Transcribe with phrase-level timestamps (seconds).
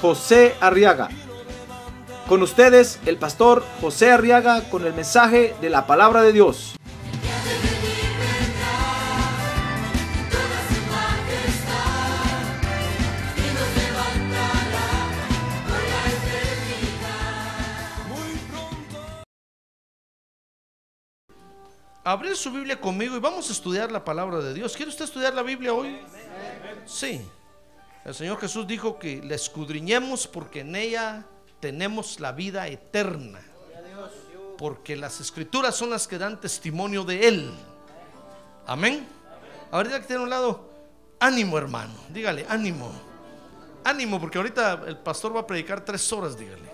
[0.00, 1.08] José Arriaga.
[2.28, 6.76] Con ustedes, el pastor José Arriaga con el mensaje de la palabra de Dios.
[22.02, 24.76] Abrir su Biblia conmigo y vamos a estudiar la palabra de Dios.
[24.76, 25.98] ¿Quiere usted estudiar la Biblia hoy?
[26.84, 27.20] Sí.
[28.06, 31.26] El Señor Jesús dijo que la escudriñemos porque en ella
[31.58, 33.40] tenemos la vida eterna.
[34.56, 37.50] Porque las escrituras son las que dan testimonio de Él.
[38.64, 39.04] Amén.
[39.72, 40.70] Ahorita que tiene un lado,
[41.18, 41.94] ánimo hermano.
[42.10, 42.92] Dígale, ánimo.
[43.82, 46.70] Ánimo, porque ahorita el pastor va a predicar tres horas, dígale.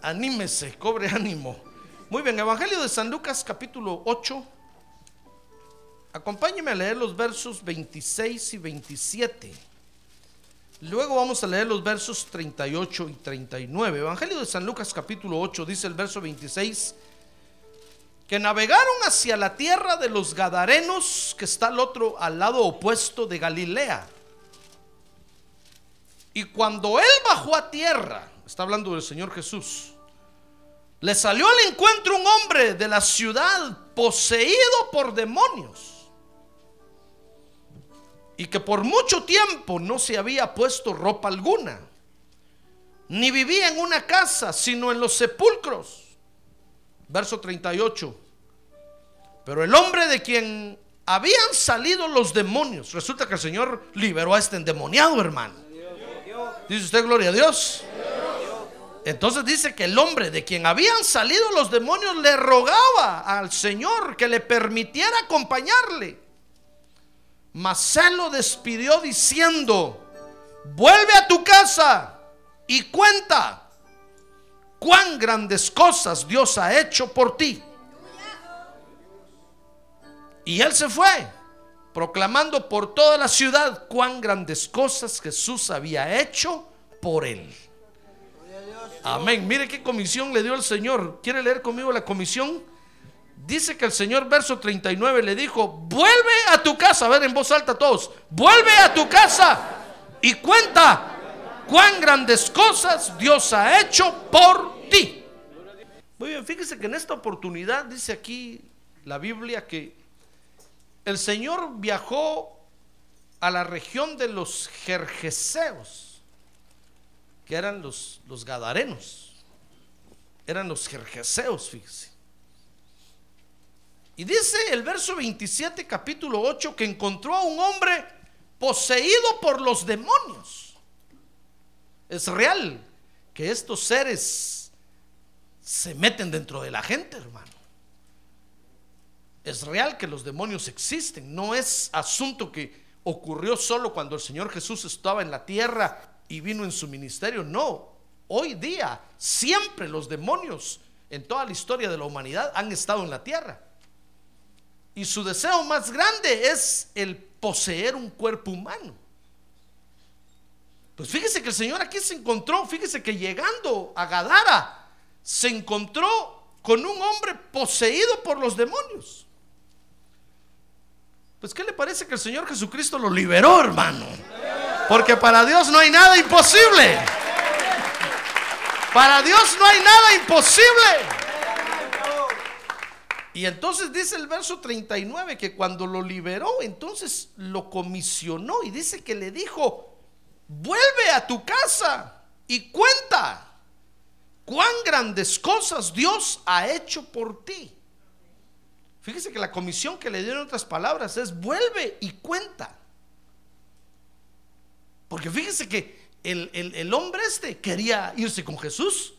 [0.00, 1.58] Anímese, cobre ánimo.
[2.08, 4.55] Muy bien, Evangelio de San Lucas capítulo 8.
[6.16, 9.54] Acompáñeme a leer los versos 26 y 27.
[10.80, 13.98] Luego vamos a leer los versos 38 y 39.
[13.98, 16.94] Evangelio de San Lucas capítulo 8 dice el verso 26
[18.26, 23.26] que navegaron hacia la tierra de los Gadarenos que está al otro al lado opuesto
[23.26, 24.08] de Galilea.
[26.32, 29.92] Y cuando él bajó a tierra, está hablando del Señor Jesús,
[31.00, 35.95] le salió al encuentro un hombre de la ciudad poseído por demonios
[38.36, 41.80] y que por mucho tiempo no se había puesto ropa alguna,
[43.08, 46.04] ni vivía en una casa, sino en los sepulcros.
[47.08, 48.14] Verso 38.
[49.44, 54.38] Pero el hombre de quien habían salido los demonios, resulta que el Señor liberó a
[54.38, 55.54] este endemoniado, hermano.
[56.68, 57.84] Dice usted, gloria a Dios.
[59.04, 64.16] Entonces dice que el hombre de quien habían salido los demonios le rogaba al Señor
[64.16, 66.25] que le permitiera acompañarle.
[67.56, 69.98] Mas se lo despidió diciendo,
[70.74, 72.20] vuelve a tu casa
[72.66, 73.70] y cuenta
[74.78, 77.62] cuán grandes cosas Dios ha hecho por ti.
[80.44, 81.08] Y él se fue,
[81.94, 86.68] proclamando por toda la ciudad cuán grandes cosas Jesús había hecho
[87.00, 87.56] por él.
[89.02, 89.48] Amén.
[89.48, 91.20] Mire qué comisión le dio el Señor.
[91.22, 92.62] ¿Quiere leer conmigo la comisión?
[93.36, 97.34] Dice que el Señor, verso 39, le dijo, vuelve a tu casa, a ver en
[97.34, 99.60] voz alta todos, vuelve a tu casa
[100.20, 101.16] y cuenta
[101.68, 105.22] cuán grandes cosas Dios ha hecho por ti.
[106.18, 108.60] Muy bien, fíjese que en esta oportunidad dice aquí
[109.04, 109.94] la Biblia que
[111.04, 112.58] el Señor viajó
[113.38, 116.20] a la región de los Jerjeseos,
[117.44, 119.34] que eran los, los Gadarenos,
[120.48, 122.15] eran los Jerjeseos, fíjese.
[124.16, 128.04] Y dice el verso 27, capítulo 8, que encontró a un hombre
[128.58, 130.74] poseído por los demonios.
[132.08, 132.82] Es real
[133.34, 134.72] que estos seres
[135.60, 137.52] se meten dentro de la gente, hermano.
[139.44, 141.34] Es real que los demonios existen.
[141.34, 146.40] No es asunto que ocurrió solo cuando el Señor Jesús estaba en la tierra y
[146.40, 147.44] vino en su ministerio.
[147.44, 147.92] No,
[148.28, 153.10] hoy día siempre los demonios en toda la historia de la humanidad han estado en
[153.10, 153.65] la tierra.
[154.96, 158.94] Y su deseo más grande es el poseer un cuerpo humano.
[160.96, 164.88] Pues fíjese que el Señor aquí se encontró, fíjese que llegando a Gadara,
[165.22, 169.26] se encontró con un hombre poseído por los demonios.
[171.42, 174.06] Pues ¿qué le parece que el Señor Jesucristo lo liberó, hermano?
[174.88, 176.98] Porque para Dios no hay nada imposible.
[178.94, 181.25] Para Dios no hay nada imposible.
[183.36, 189.04] Y entonces dice el verso 39 que cuando lo liberó, entonces lo comisionó y dice
[189.04, 189.94] que le dijo,
[190.48, 193.58] vuelve a tu casa y cuenta
[194.46, 197.70] cuán grandes cosas Dios ha hecho por ti.
[199.02, 202.74] Fíjese que la comisión que le dio en otras palabras es vuelve y cuenta.
[205.08, 209.12] Porque fíjese que el, el hombre este quería irse con Jesús.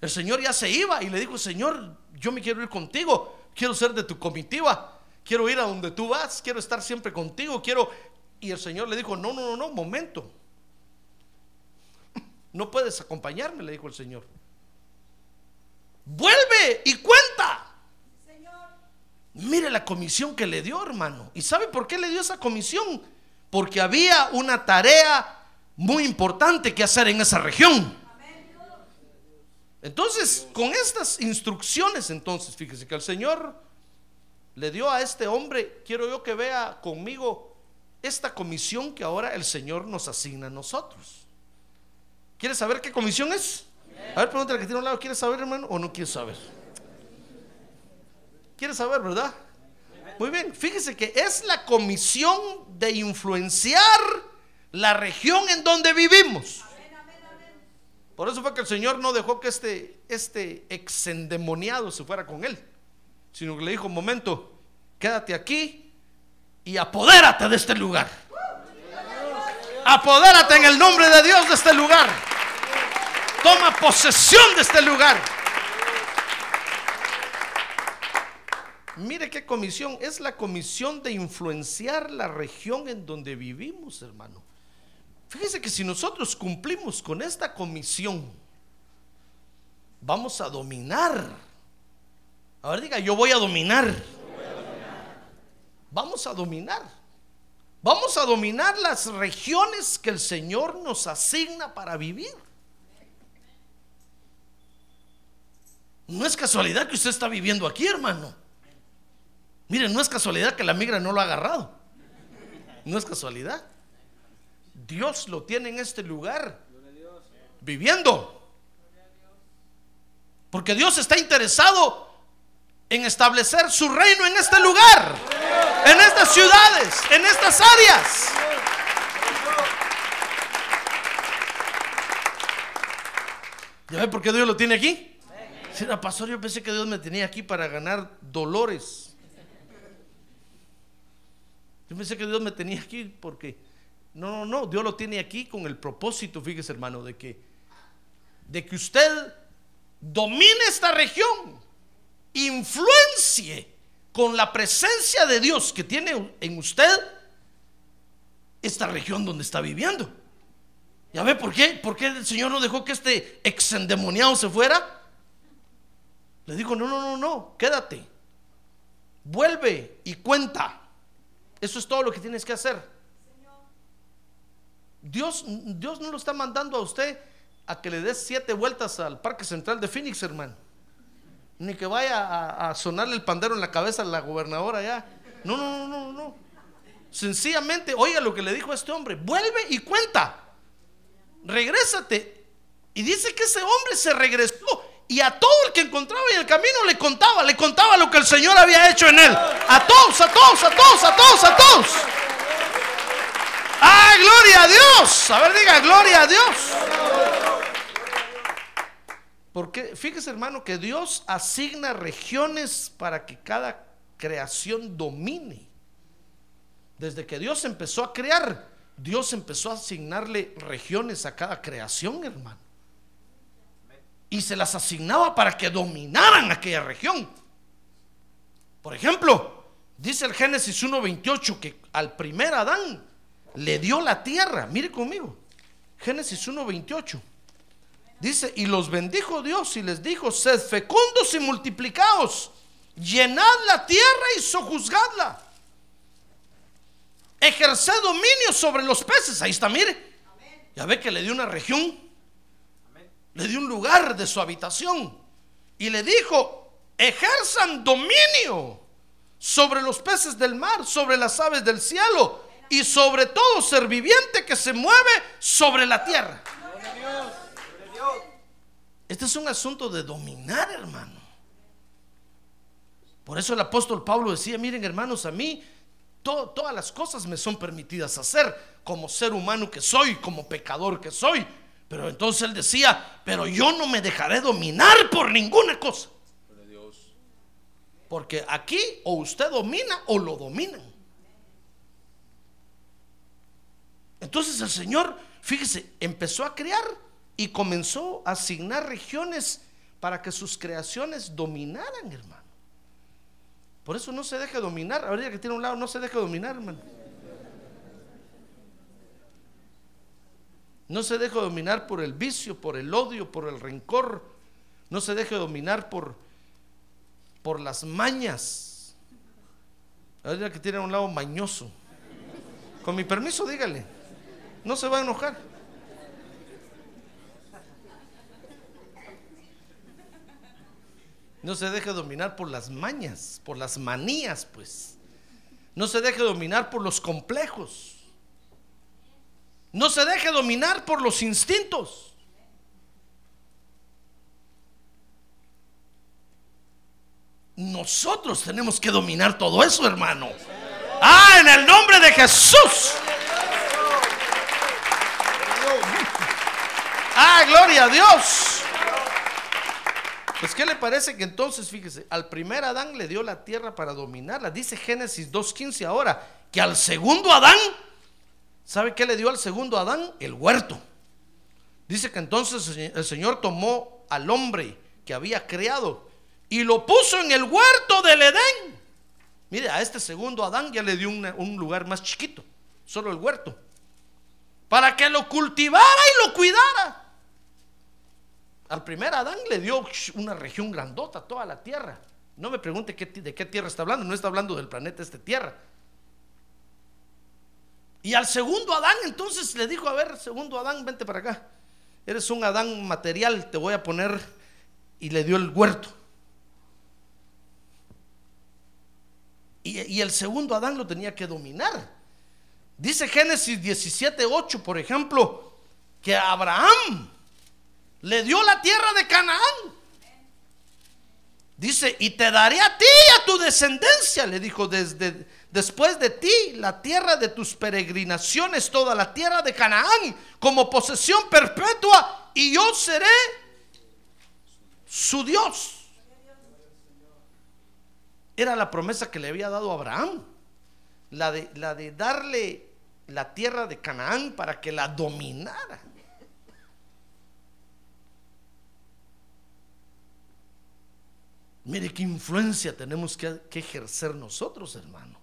[0.00, 3.74] El Señor ya se iba y le dijo, Señor, yo me quiero ir contigo, quiero
[3.74, 7.90] ser de tu comitiva, quiero ir a donde tú vas, quiero estar siempre contigo, quiero...
[8.38, 10.30] Y el Señor le dijo, no, no, no, no, momento.
[12.52, 14.24] no puedes acompañarme, le dijo el Señor.
[16.04, 17.72] Vuelve y cuenta.
[19.34, 21.30] Mire la comisión que le dio, hermano.
[21.34, 23.02] ¿Y sabe por qué le dio esa comisión?
[23.50, 25.44] Porque había una tarea
[25.76, 28.05] muy importante que hacer en esa región.
[29.86, 33.54] Entonces, con estas instrucciones, entonces, fíjese que el Señor
[34.56, 37.56] le dio a este hombre, quiero yo que vea conmigo
[38.02, 41.24] esta comisión que ahora el Señor nos asigna a nosotros.
[42.36, 43.66] ¿Quiere saber qué comisión es?
[44.16, 46.36] A ver, pregúntale que tiene un lado, ¿quiere saber, hermano, o no quiere saber?
[48.56, 49.32] ¿Quiere saber, verdad?
[50.18, 52.40] Muy bien, fíjese que es la comisión
[52.76, 54.00] de influenciar
[54.72, 56.65] la región en donde vivimos.
[58.16, 62.44] Por eso fue que el Señor no dejó que este, este exendemoniado se fuera con
[62.44, 62.58] él,
[63.30, 64.58] sino que le dijo, momento,
[64.98, 65.92] quédate aquí
[66.64, 68.08] y apodérate de este lugar.
[69.84, 72.08] Apodérate en el nombre de Dios de este lugar.
[73.42, 75.16] Toma posesión de este lugar.
[78.96, 84.45] Mire qué comisión, es la comisión de influenciar la región en donde vivimos, hermano.
[85.28, 88.30] Fíjese que si nosotros cumplimos con esta comisión,
[90.00, 91.30] vamos a dominar.
[92.62, 93.94] A ver, diga, yo voy a dominar.
[95.90, 96.82] Vamos a dominar.
[97.82, 102.32] Vamos a dominar las regiones que el Señor nos asigna para vivir.
[106.08, 108.34] No es casualidad que usted está viviendo aquí, hermano.
[109.68, 111.72] Miren, no es casualidad que la migra no lo ha agarrado.
[112.84, 113.64] No es casualidad.
[114.86, 116.60] Dios lo tiene en este lugar.
[117.60, 118.32] Viviendo.
[120.50, 122.06] Porque Dios está interesado
[122.88, 125.14] en establecer su reino en este lugar.
[125.86, 127.00] En estas ciudades.
[127.10, 128.32] En estas áreas.
[133.90, 135.18] ¿Ya ve por qué Dios lo tiene aquí?
[135.72, 139.14] Si era pastor, yo pensé que Dios me tenía aquí para ganar dolores.
[141.88, 143.58] Yo pensé que Dios me tenía aquí porque
[144.16, 147.38] no, no, no, Dios lo tiene aquí con el propósito, fíjese hermano, de que
[148.48, 149.34] de que usted
[150.00, 151.60] domine esta región,
[152.32, 153.68] influencie
[154.12, 156.88] con la presencia de Dios que tiene en usted
[158.62, 160.10] esta región donde está viviendo.
[161.12, 161.80] ¿Ya ve por qué?
[161.82, 165.02] ¿Por qué el Señor no dejó que este exendemoniado se fuera?
[166.46, 168.04] Le dijo, no, no, no, no, quédate.
[169.24, 170.80] Vuelve y cuenta.
[171.60, 172.95] Eso es todo lo que tienes que hacer.
[175.10, 177.18] Dios, Dios no lo está mandando a usted
[177.66, 180.54] a que le des siete vueltas al Parque Central de Phoenix, hermano.
[181.58, 185.06] Ni que vaya a, sonarle el pandero en la cabeza a la gobernadora ya.
[185.44, 186.36] No, no, no, no, no.
[187.10, 189.14] Sencillamente, oiga lo que le dijo a este hombre.
[189.14, 190.44] Vuelve y cuenta.
[191.44, 192.44] Regrésate.
[192.94, 196.46] Y dice que ese hombre se regresó y a todo el que encontraba en el
[196.46, 199.36] camino le contaba, le contaba lo que el Señor había hecho en él.
[199.36, 201.86] A todos, a todos, a todos, a todos, a todos.
[204.16, 205.30] ¡Ah, gloria a Dios!
[205.30, 206.56] A ver, diga, gloria a Dios.
[209.52, 213.86] Porque fíjese, hermano, que Dios asigna regiones para que cada
[214.16, 215.66] creación domine.
[216.98, 222.66] Desde que Dios empezó a crear, Dios empezó a asignarle regiones a cada creación, hermano
[224.30, 227.28] y se las asignaba para que dominaran aquella región.
[228.82, 229.64] Por ejemplo,
[229.96, 233.04] dice el Génesis 1.28 que al primer Adán
[233.56, 234.66] le dio la tierra.
[234.66, 235.36] Mire conmigo.
[235.98, 237.20] Génesis 1.28.
[238.20, 242.50] Dice, y los bendijo Dios y les dijo, sed fecundos y multiplicaos,
[242.96, 245.42] llenad la tierra y sojuzgadla.
[247.38, 249.42] Ejerced dominio sobre los peces.
[249.42, 250.16] Ahí está, mire.
[250.74, 252.06] Ya ve que le dio una región
[253.36, 255.16] le dio un lugar de su habitación
[255.78, 258.80] y le dijo, ejerzan dominio
[259.38, 264.44] sobre los peces del mar, sobre las aves del cielo y sobre todo ser viviente
[264.44, 266.42] que se mueve sobre la tierra.
[269.08, 271.20] Este es un asunto de dominar, hermano.
[273.24, 275.62] Por eso el apóstol Pablo decía, miren hermanos, a mí
[276.22, 281.10] todas las cosas me son permitidas hacer como ser humano que soy, como pecador que
[281.10, 281.46] soy.
[281.88, 286.08] Pero entonces él decía, pero yo no me dejaré dominar por ninguna cosa.
[288.08, 290.95] Porque aquí o usted domina o lo dominan.
[294.26, 296.82] Entonces el Señor, fíjese, empezó a crear
[297.36, 299.60] y comenzó a asignar regiones
[300.00, 302.42] para que sus creaciones dominaran, hermano.
[303.84, 305.04] Por eso no se deje dominar.
[305.04, 306.80] Ahorita que tiene un lado, no se deje dominar, hermano.
[310.88, 314.24] No se deje dominar por el vicio, por el odio, por el rencor.
[314.90, 316.16] No se deje dominar por,
[317.44, 318.96] por las mañas.
[320.24, 321.70] Ahora que tiene un lado mañoso.
[322.84, 323.94] Con mi permiso, dígale.
[324.66, 325.38] No se va a enojar.
[331.40, 334.98] No se deje dominar por las mañas, por las manías, pues.
[335.76, 337.94] No se deje dominar por los complejos.
[339.70, 342.12] No se deje dominar por los instintos.
[347.54, 350.28] Nosotros tenemos que dominar todo eso, hermano.
[351.00, 352.96] Ah, en el nombre de Jesús.
[357.44, 358.62] Gloria a Dios.
[360.40, 363.94] Pues, ¿qué le parece que entonces, fíjese, al primer Adán le dio la tierra para
[363.94, 364.50] dominarla?
[364.50, 367.56] Dice Génesis 2.15 ahora, que al segundo Adán,
[368.64, 370.12] ¿sabe qué le dio al segundo Adán?
[370.20, 370.78] El huerto.
[371.88, 376.08] Dice que entonces el Señor tomó al hombre que había creado
[376.48, 378.78] y lo puso en el huerto del Edén.
[379.50, 382.44] Mire, a este segundo Adán ya le dio un lugar más chiquito,
[382.84, 383.56] solo el huerto,
[384.68, 387.05] para que lo cultivara y lo cuidara.
[388.68, 391.98] Al primer Adán le dio una región grandota, toda la tierra.
[392.36, 395.56] No me pregunte de qué tierra está hablando, no está hablando del planeta este tierra.
[398.02, 401.48] Y al segundo Adán entonces le dijo, a ver, segundo Adán, vente para acá.
[402.06, 404.20] Eres un Adán material, te voy a poner
[405.00, 405.88] y le dio el huerto.
[409.62, 411.96] Y, y el segundo Adán lo tenía que dominar.
[412.78, 415.54] Dice Génesis 17:8, por ejemplo,
[416.02, 417.10] que Abraham
[418.06, 419.74] le dio la tierra de Canaán.
[421.56, 426.10] Dice, y te daré a ti y a tu descendencia, le dijo, desde después de
[426.10, 432.54] ti la tierra de tus peregrinaciones, toda la tierra de Canaán, como posesión perpetua, y
[432.54, 433.06] yo seré
[434.86, 435.88] su Dios.
[438.36, 440.22] Era la promesa que le había dado a Abraham,
[441.10, 442.68] la de, la de darle
[443.08, 445.80] la tierra de Canaán para que la dominara.
[451.66, 455.18] Mire qué influencia tenemos que, ejercer nosotros, hermano.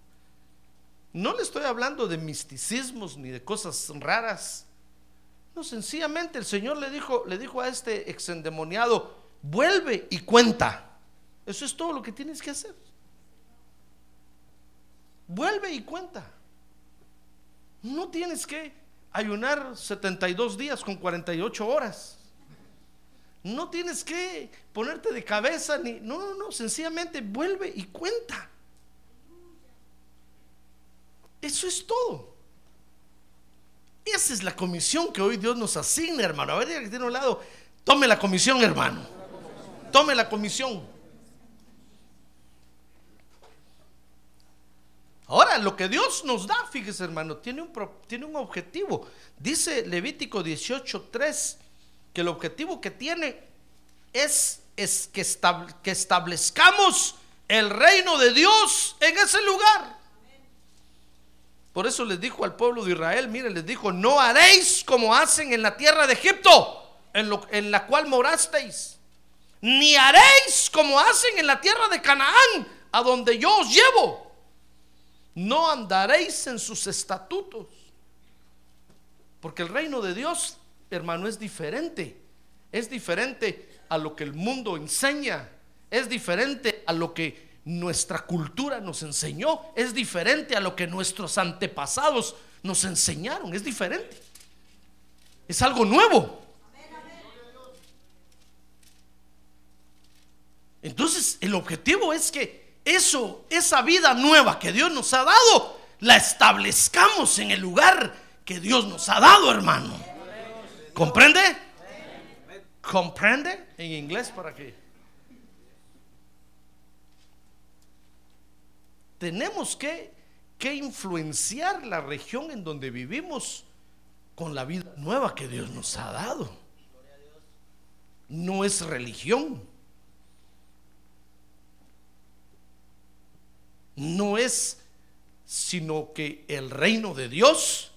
[1.13, 4.65] No le estoy hablando de misticismos ni de cosas raras.
[5.55, 10.97] No, sencillamente el Señor le dijo, le dijo a este exendemoniado, vuelve y cuenta.
[11.45, 12.75] Eso es todo lo que tienes que hacer.
[15.27, 16.29] Vuelve y cuenta.
[17.83, 18.73] No tienes que
[19.13, 22.17] ayunar 72 días con 48 horas.
[23.43, 28.49] No tienes que ponerte de cabeza ni no, no, no, sencillamente vuelve y cuenta.
[31.41, 32.33] Eso es todo.
[34.05, 36.53] Esa es la comisión que hoy Dios nos asigna, hermano.
[36.53, 37.41] A ver, que tiene un lado,
[37.83, 39.05] tome la comisión, hermano.
[39.91, 40.87] Tome la comisión.
[45.27, 47.71] Ahora, lo que Dios nos da, fíjese, hermano, tiene un,
[48.07, 49.07] tiene un objetivo.
[49.37, 51.57] Dice Levítico 18:3
[52.13, 53.39] que el objetivo que tiene
[54.13, 55.25] es, es que,
[55.81, 57.15] que establezcamos
[57.47, 59.97] el reino de Dios en ese lugar.
[61.73, 65.53] Por eso les dijo al pueblo de Israel, mire, les dijo, no haréis como hacen
[65.53, 68.97] en la tierra de Egipto, en, lo, en la cual morasteis,
[69.61, 74.31] ni haréis como hacen en la tierra de Canaán, a donde yo os llevo.
[75.33, 77.65] No andaréis en sus estatutos,
[79.41, 80.57] porque el reino de Dios
[80.95, 82.17] hermano, es diferente.
[82.71, 85.49] Es diferente a lo que el mundo enseña.
[85.91, 89.61] Es diferente a lo que nuestra cultura nos enseñó.
[89.75, 93.53] Es diferente a lo que nuestros antepasados nos enseñaron.
[93.53, 94.17] Es diferente.
[95.47, 96.41] Es algo nuevo.
[100.81, 106.17] Entonces, el objetivo es que eso, esa vida nueva que Dios nos ha dado, la
[106.17, 110.12] establezcamos en el lugar que Dios nos ha dado, hermano.
[110.93, 111.39] ¿Comprende?
[112.81, 113.69] ¿Comprende?
[113.77, 114.75] En inglés para qué?
[119.17, 120.11] Tenemos que,
[120.59, 123.63] que influenciar la región en donde vivimos
[124.35, 126.49] con la vida nueva que Dios nos ha dado.
[128.27, 129.61] No es religión.
[133.95, 134.79] No es
[135.45, 137.91] sino que el reino de Dios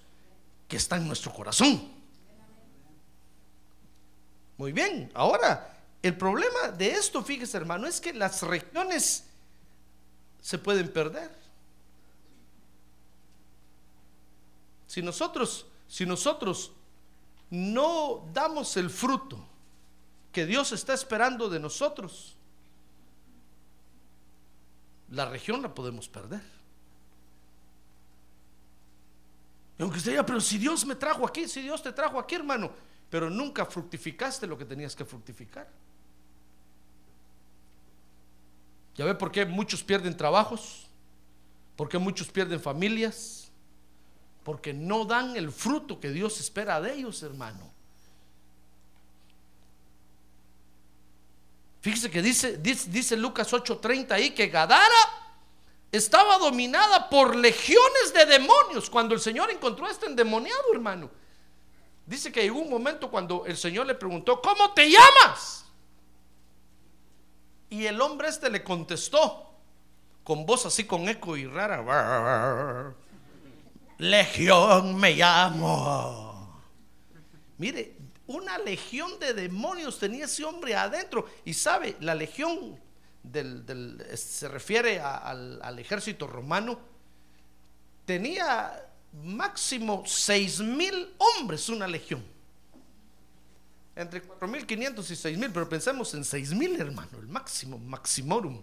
[0.68, 1.95] que está en nuestro corazón.
[4.58, 9.24] Muy bien, ahora, el problema de esto, fíjese hermano, es que las regiones
[10.40, 11.30] se pueden perder.
[14.86, 16.72] Si nosotros, si nosotros
[17.50, 19.44] no damos el fruto
[20.32, 22.36] que Dios está esperando de nosotros,
[25.10, 26.42] la región la podemos perder.
[29.78, 32.34] Y aunque usted diga, pero si Dios me trajo aquí, si Dios te trajo aquí,
[32.34, 32.70] hermano,
[33.16, 35.66] pero nunca fructificaste lo que tenías que fructificar.
[38.94, 40.86] ¿Ya ve por qué muchos pierden trabajos?
[41.76, 43.50] ¿Por qué muchos pierden familias?
[44.44, 47.72] Porque no dan el fruto que Dios espera de ellos, hermano.
[51.80, 55.40] Fíjese que dice, dice, dice Lucas 8:30 ahí que Gadara
[55.90, 61.10] estaba dominada por legiones de demonios cuando el Señor encontró a este endemoniado, hermano.
[62.06, 65.66] Dice que llegó un momento cuando el Señor le preguntó, ¿cómo te llamas?
[67.68, 69.46] Y el hombre este le contestó
[70.22, 72.94] con voz así con eco y rara.
[73.98, 76.60] Legión me llamo.
[77.58, 77.96] Mire,
[78.28, 81.26] una legión de demonios tenía ese hombre adentro.
[81.44, 82.78] Y sabe, la legión
[83.22, 86.78] del, se refiere al, al ejército romano.
[88.04, 88.85] Tenía
[89.22, 92.36] máximo seis mil hombres una legión.
[93.96, 98.60] Entre 4.500 y 6.000, pero pensemos en 6.000, hermano, el máximo, maximorum.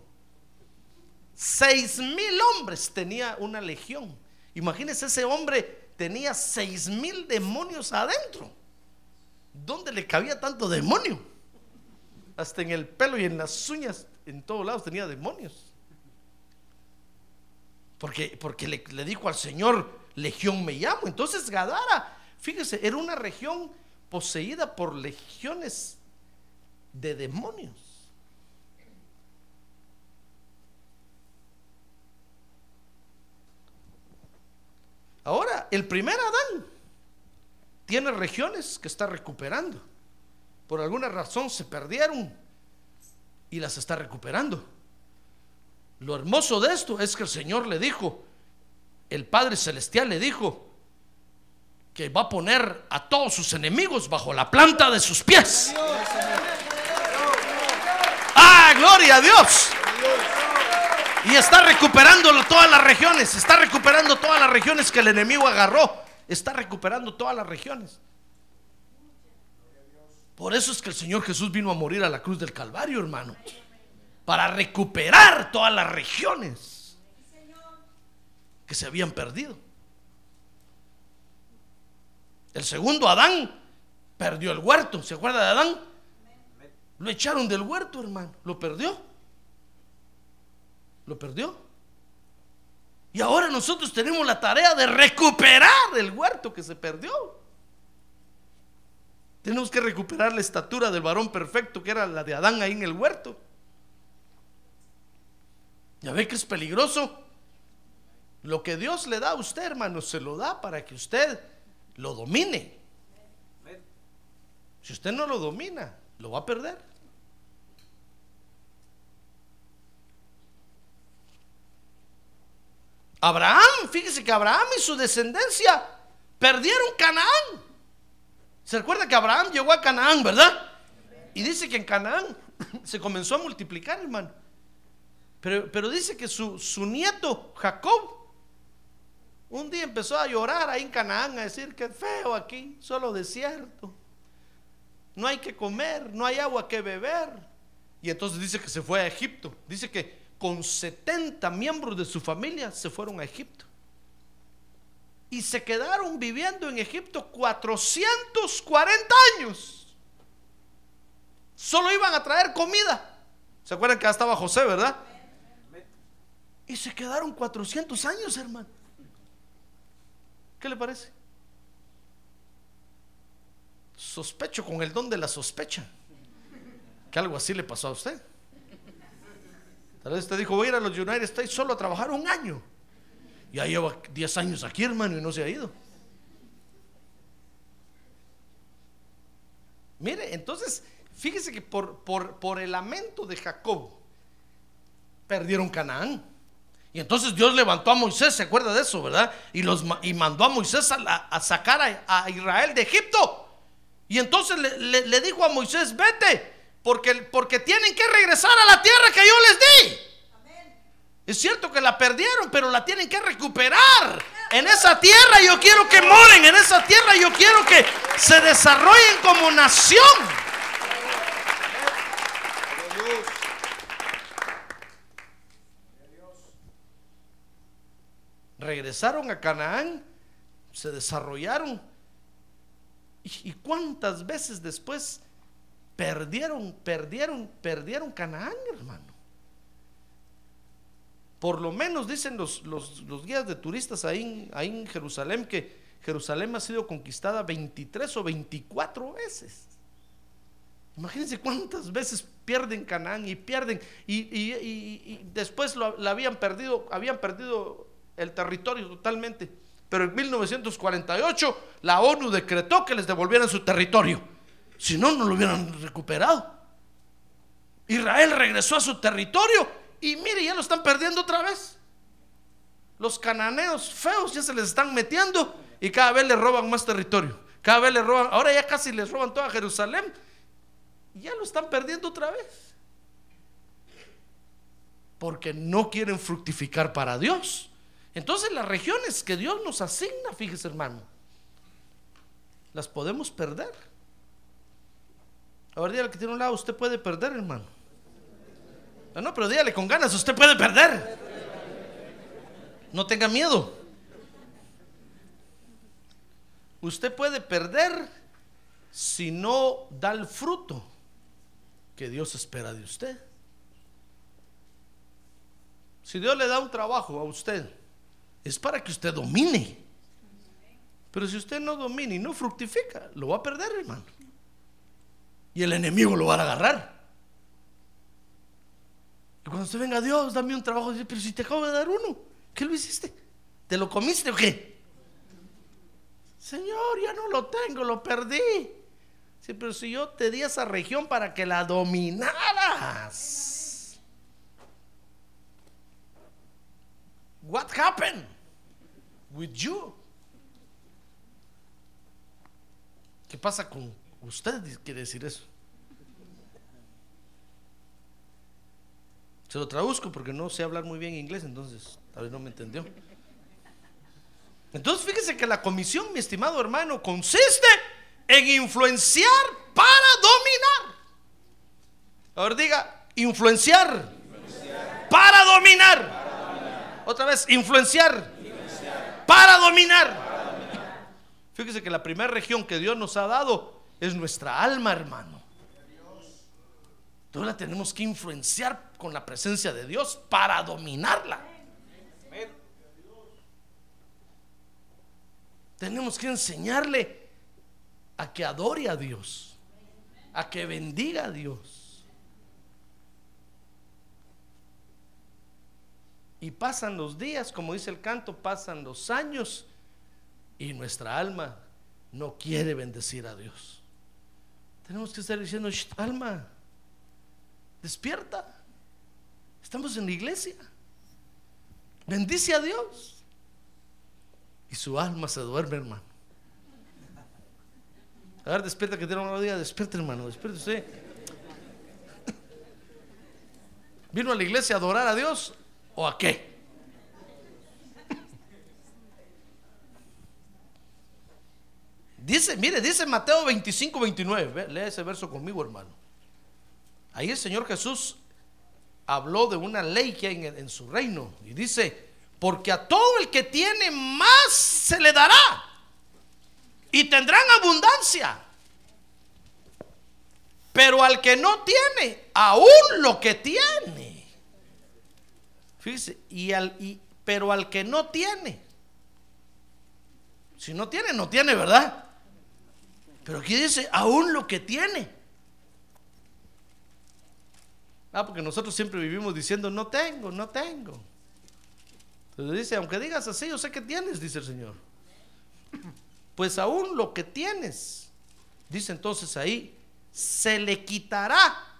[1.35, 4.15] 6.000 hombres tenía una legión.
[4.53, 8.51] Imagínense, ese hombre tenía 6.000 demonios adentro.
[9.65, 11.19] ¿Dónde le cabía tanto demonio?
[12.37, 15.73] Hasta en el pelo y en las uñas, en todos lados tenía demonios.
[17.97, 21.01] Porque, porque le, le dijo al Señor, Legión me llamo.
[21.05, 23.71] Entonces Gadara, fíjese, era una región
[24.09, 25.97] poseída por legiones
[26.93, 27.93] de demonios.
[35.23, 36.65] Ahora, el primer Adán
[37.85, 39.81] tiene regiones que está recuperando.
[40.67, 42.35] Por alguna razón se perdieron
[43.49, 44.63] y las está recuperando.
[45.99, 48.23] Lo hermoso de esto es que el Señor le dijo,
[49.09, 50.73] el Padre Celestial le dijo,
[51.93, 55.73] que va a poner a todos sus enemigos bajo la planta de sus pies.
[58.35, 59.69] ¡Ah, gloria a Dios!
[61.25, 66.03] Y está recuperando todas las regiones, está recuperando todas las regiones que el enemigo agarró,
[66.27, 67.99] está recuperando todas las regiones.
[70.35, 72.99] Por eso es que el Señor Jesús vino a morir a la cruz del Calvario,
[72.99, 73.35] hermano,
[74.25, 76.82] para recuperar todas las regiones
[78.65, 79.57] que se habían perdido.
[82.53, 83.59] El segundo, Adán,
[84.17, 85.01] perdió el huerto.
[85.01, 85.79] ¿Se acuerda de Adán?
[86.99, 88.31] Lo echaron del huerto, hermano.
[88.43, 88.97] Lo perdió.
[91.05, 91.57] Lo perdió.
[93.11, 97.11] Y ahora nosotros tenemos la tarea de recuperar el huerto que se perdió.
[99.43, 102.83] Tenemos que recuperar la estatura del varón perfecto que era la de Adán ahí en
[102.83, 103.37] el huerto.
[106.01, 107.22] Ya ve que es peligroso.
[108.43, 111.39] Lo que Dios le da a usted, hermano, se lo da para que usted
[111.95, 112.77] lo domine.
[114.81, 116.77] Si usted no lo domina, lo va a perder.
[123.21, 125.81] Abraham, fíjese que Abraham y su descendencia
[126.37, 127.63] perdieron Canaán.
[128.65, 130.69] ¿Se recuerda que Abraham llegó a Canaán, verdad?
[131.33, 132.37] Y dice que en Canaán
[132.83, 134.29] se comenzó a multiplicar, hermano.
[135.39, 138.22] Pero, pero dice que su, su nieto, Jacob,
[139.53, 143.93] un día empezó a llorar ahí en Canaán, a decir que feo aquí, solo desierto.
[145.13, 147.29] No hay que comer, no hay agua que beber.
[148.01, 149.53] Y entonces dice que se fue a Egipto.
[149.67, 153.65] Dice que con 70 miembros de su familia se fueron a Egipto.
[155.29, 159.95] Y se quedaron viviendo en Egipto 440 años.
[161.55, 163.19] Solo iban a traer comida.
[163.63, 164.95] ¿Se acuerdan que estaba José, verdad?
[166.65, 168.81] Y se quedaron 400 años, hermano.
[170.63, 171.09] ¿Qué le parece?
[173.97, 175.85] Sospecho con el don de la sospecha
[177.11, 178.21] que algo así le pasó a usted.
[180.03, 182.25] Tal vez usted dijo, voy a ir a los United States solo a trabajar un
[182.29, 182.61] año.
[183.51, 185.69] Ya lleva 10 años aquí, hermano, y no se ha ido.
[189.99, 190.81] Mire, entonces,
[191.13, 193.89] fíjese que por, por, el lamento de Jacob,
[195.27, 196.23] perdieron Canaán.
[196.93, 199.33] Y entonces Dios levantó a Moisés, ¿se acuerda de eso, verdad?
[199.51, 203.49] Y, los, y mandó a Moisés a, sacar a, Israel de Egipto.
[204.07, 206.53] Y entonces le, dijo a Moisés, vete,
[206.83, 209.97] porque, porque tienen que regresar a la tierra que yo les di.
[211.25, 214.23] Es cierto que la perdieron, pero la tienen que recuperar.
[214.51, 217.83] En esa tierra yo quiero que moren, en esa tierra yo quiero que
[218.17, 220.43] se desarrollen como nación.
[228.63, 230.03] Regresaron a Canaán,
[230.71, 231.81] se desarrollaron.
[233.23, 235.21] ¿Y cuántas veces después
[235.95, 239.13] perdieron, perdieron, perdieron Canaán, hermano?
[241.39, 245.81] Por lo menos dicen los, los- guías de turistas ahí, en- ahí en Jerusalén que
[246.01, 249.65] Jerusalén ha sido conquistada 23 o 24 veces.
[250.97, 256.37] Imagínense cuántas veces pierden Canaán y pierden y, y- y- y después lo, la habían
[256.37, 259.49] perdido, habían perdido el territorio totalmente.
[259.89, 264.21] Pero en 1948 la ONU decretó que les devolvieran su territorio.
[264.77, 266.51] Si no, no lo hubieran recuperado.
[267.87, 269.67] Israel regresó a su territorio
[270.01, 271.77] y mire, ya lo están perdiendo otra vez.
[272.99, 277.37] Los cananeos feos ya se les están metiendo y cada vez les roban más territorio.
[277.61, 280.13] Cada vez les roban, ahora ya casi les roban toda Jerusalén.
[281.15, 282.73] Y ya lo están perdiendo otra vez.
[285.19, 287.69] Porque no quieren fructificar para Dios.
[288.15, 291.01] Entonces las regiones que Dios nos asigna, fíjese hermano,
[292.73, 293.71] las podemos perder.
[295.75, 297.65] Ahora dígale que tiene un lado, usted puede perder, hermano.
[299.15, 301.17] No, no, pero dígale con ganas, usted puede perder.
[302.91, 303.73] No tenga miedo.
[306.81, 308.09] Usted puede perder
[308.91, 310.83] si no da el fruto
[311.95, 313.17] que Dios espera de usted.
[316.03, 317.67] Si Dios le da un trabajo a usted,
[318.43, 319.77] es para que usted domine.
[321.11, 324.03] Pero si usted no domina y no fructifica, lo va a perder, hermano.
[325.53, 326.93] Y el enemigo lo va a agarrar.
[329.45, 331.87] Y cuando usted venga, Dios, dame un trabajo, dice, pero si te acabo de dar
[331.87, 332.17] uno,
[332.53, 333.13] ¿qué lo hiciste?
[333.67, 334.73] ¿Te lo comiste o qué?
[336.39, 338.41] Señor, ya no lo tengo, lo perdí.
[339.39, 342.31] Sí, pero si yo te di esa región para que la dominaras.
[347.43, 348.32] What happened
[349.33, 349.93] with you?
[353.27, 354.61] ¿Qué pasa con usted?
[354.83, 355.41] Quiere decir eso.
[359.49, 362.49] Se lo traduzco porque no sé hablar muy bien inglés, entonces tal vez no me
[362.49, 362.85] entendió.
[364.73, 367.67] Entonces fíjese que la comisión, mi estimado hermano, consiste
[368.27, 369.29] en influenciar
[369.75, 370.97] para dominar.
[372.35, 374.11] Ahora diga, influenciar,
[375.09, 377.03] para dominar.
[377.05, 378.32] Otra vez, influenciar,
[379.25, 380.33] para dominar.
[381.53, 385.41] Fíjese que la primera región que Dios nos ha dado es nuestra alma, hermano.
[387.27, 391.39] Entonces la tenemos que influenciar con la presencia de Dios para dominarla.
[395.79, 397.27] Tenemos que enseñarle
[398.17, 399.57] a que adore a Dios,
[400.33, 401.72] a que bendiga a Dios.
[406.43, 409.65] Y pasan los días, como dice el canto, pasan los años
[410.59, 411.57] y nuestra alma
[412.11, 413.81] no quiere bendecir a Dios.
[414.85, 416.45] Tenemos que estar diciendo, "Shh, alma,
[417.81, 418.61] despierta.
[419.63, 420.55] Estamos en la iglesia.
[422.05, 423.23] Bendice a Dios.
[424.69, 426.03] Y su alma se duerme, hermano.
[428.43, 430.85] A ver, despierta que tiene una día, despierta, hermano, despierta usted.
[434.11, 435.53] ¿Vino a la iglesia a adorar a Dios
[435.95, 436.53] o a qué?
[442.17, 444.45] Dice, mire, dice Mateo 25, 29.
[444.53, 445.89] Ve, Lea ese verso conmigo, hermano.
[447.13, 448.15] Ahí el Señor Jesús
[449.05, 451.33] habló de una ley que hay en, en su reino.
[451.45, 455.65] Y dice, porque a todo el que tiene más se le dará.
[456.91, 458.39] Y tendrán abundancia.
[460.71, 462.67] Pero al que no tiene, aún
[462.99, 464.02] lo que tiene.
[465.83, 468.57] Fíjese, y al, y, pero al que no tiene.
[470.57, 472.05] Si no tiene, no tiene, ¿verdad?
[473.25, 475.09] Pero aquí dice, aún lo que tiene.
[478.13, 480.97] Ah, porque nosotros siempre vivimos diciendo, no tengo, no tengo.
[482.29, 484.75] Entonces dice, aunque digas así, yo sé que tienes, dice el Señor.
[486.33, 488.07] Pues aún lo que tienes,
[488.69, 489.77] dice entonces ahí,
[490.13, 491.72] se le quitará.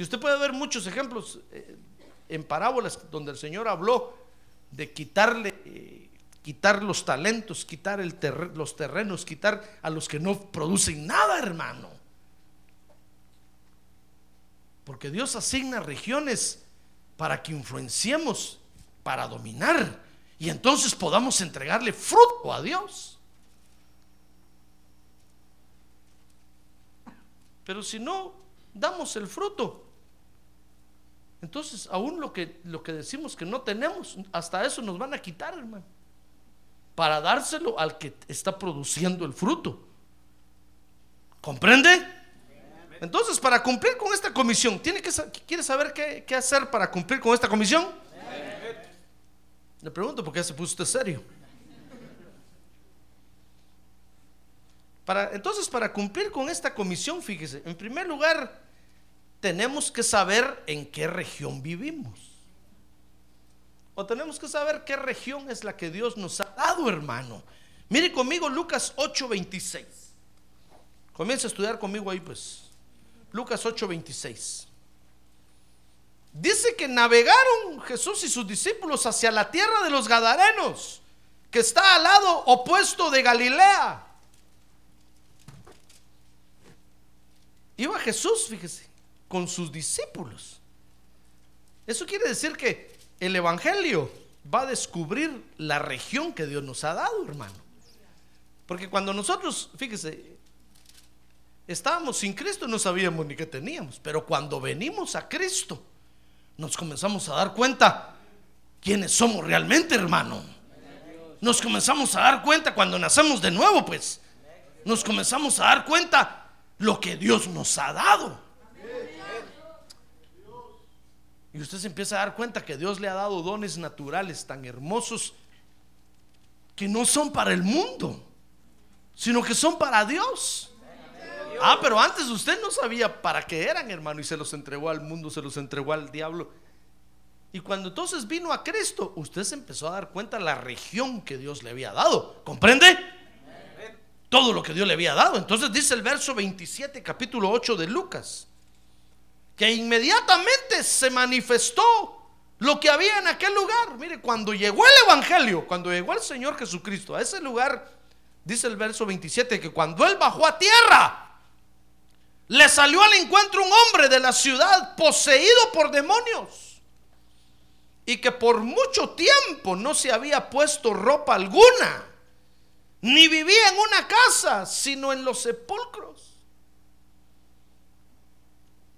[0.00, 1.76] Y usted puede ver muchos ejemplos eh,
[2.30, 4.16] en parábolas donde el Señor habló
[4.70, 6.08] de quitarle, eh,
[6.40, 8.02] quitar los talentos, quitar
[8.54, 11.90] los terrenos, quitar a los que no producen nada, hermano.
[14.84, 16.64] Porque Dios asigna regiones
[17.18, 18.58] para que influenciemos,
[19.02, 20.00] para dominar
[20.38, 23.18] y entonces podamos entregarle fruto a Dios.
[27.66, 28.32] Pero si no
[28.72, 29.88] damos el fruto,
[31.42, 35.18] entonces aún lo que, lo que decimos que no tenemos, hasta eso nos van a
[35.18, 35.84] quitar, hermano,
[36.94, 39.86] para dárselo al que está produciendo el fruto.
[41.40, 42.06] ¿Comprende?
[43.00, 45.10] Entonces, para cumplir con esta comisión, ¿tiene que,
[45.46, 47.88] ¿quiere saber qué, qué hacer para cumplir con esta comisión?
[49.80, 51.22] Le pregunto por qué se puso usted serio.
[55.06, 58.60] Para, entonces, para cumplir con esta comisión, fíjese, en primer lugar,
[59.40, 62.18] tenemos que saber en qué región vivimos.
[63.94, 67.42] O tenemos que saber qué región es la que Dios nos ha dado, hermano.
[67.88, 69.84] Mire conmigo Lucas 8:26.
[71.12, 72.70] Comienza a estudiar conmigo ahí, pues.
[73.32, 74.66] Lucas 8:26.
[76.32, 81.02] Dice que navegaron Jesús y sus discípulos hacia la tierra de los Gadarenos,
[81.50, 84.06] que está al lado opuesto de Galilea.
[87.76, 88.89] Iba Jesús, fíjese,
[89.30, 90.60] con sus discípulos.
[91.86, 94.10] Eso quiere decir que el Evangelio
[94.52, 97.54] va a descubrir la región que Dios nos ha dado, hermano.
[98.66, 100.36] Porque cuando nosotros, fíjese,
[101.68, 105.80] estábamos sin Cristo no sabíamos ni qué teníamos, pero cuando venimos a Cristo,
[106.56, 108.16] nos comenzamos a dar cuenta
[108.80, 110.42] quiénes somos realmente, hermano.
[111.40, 114.20] Nos comenzamos a dar cuenta cuando nacemos de nuevo, pues.
[114.84, 118.49] Nos comenzamos a dar cuenta lo que Dios nos ha dado.
[121.52, 124.64] Y usted se empieza a dar cuenta que Dios le ha dado dones naturales tan
[124.64, 125.34] hermosos
[126.76, 128.24] que no son para el mundo,
[129.14, 130.72] sino que son para Dios.
[131.60, 135.00] Ah, pero antes usted no sabía para qué eran, hermano, y se los entregó al
[135.00, 136.50] mundo, se los entregó al diablo.
[137.52, 141.20] Y cuando entonces vino a Cristo, usted se empezó a dar cuenta de la región
[141.20, 142.42] que Dios le había dado.
[142.44, 142.96] ¿Comprende?
[144.28, 145.36] Todo lo que Dios le había dado.
[145.36, 148.46] Entonces dice el verso 27, capítulo 8 de Lucas,
[149.60, 151.84] que inmediatamente se manifestó
[152.60, 153.94] lo que había en aquel lugar.
[153.98, 157.92] Mire, cuando llegó el Evangelio, cuando llegó el Señor Jesucristo a ese lugar,
[158.42, 161.36] dice el verso 27, que cuando Él bajó a tierra,
[162.48, 166.80] le salió al encuentro un hombre de la ciudad poseído por demonios
[168.06, 172.06] y que por mucho tiempo no se había puesto ropa alguna,
[173.02, 176.29] ni vivía en una casa, sino en los sepulcros.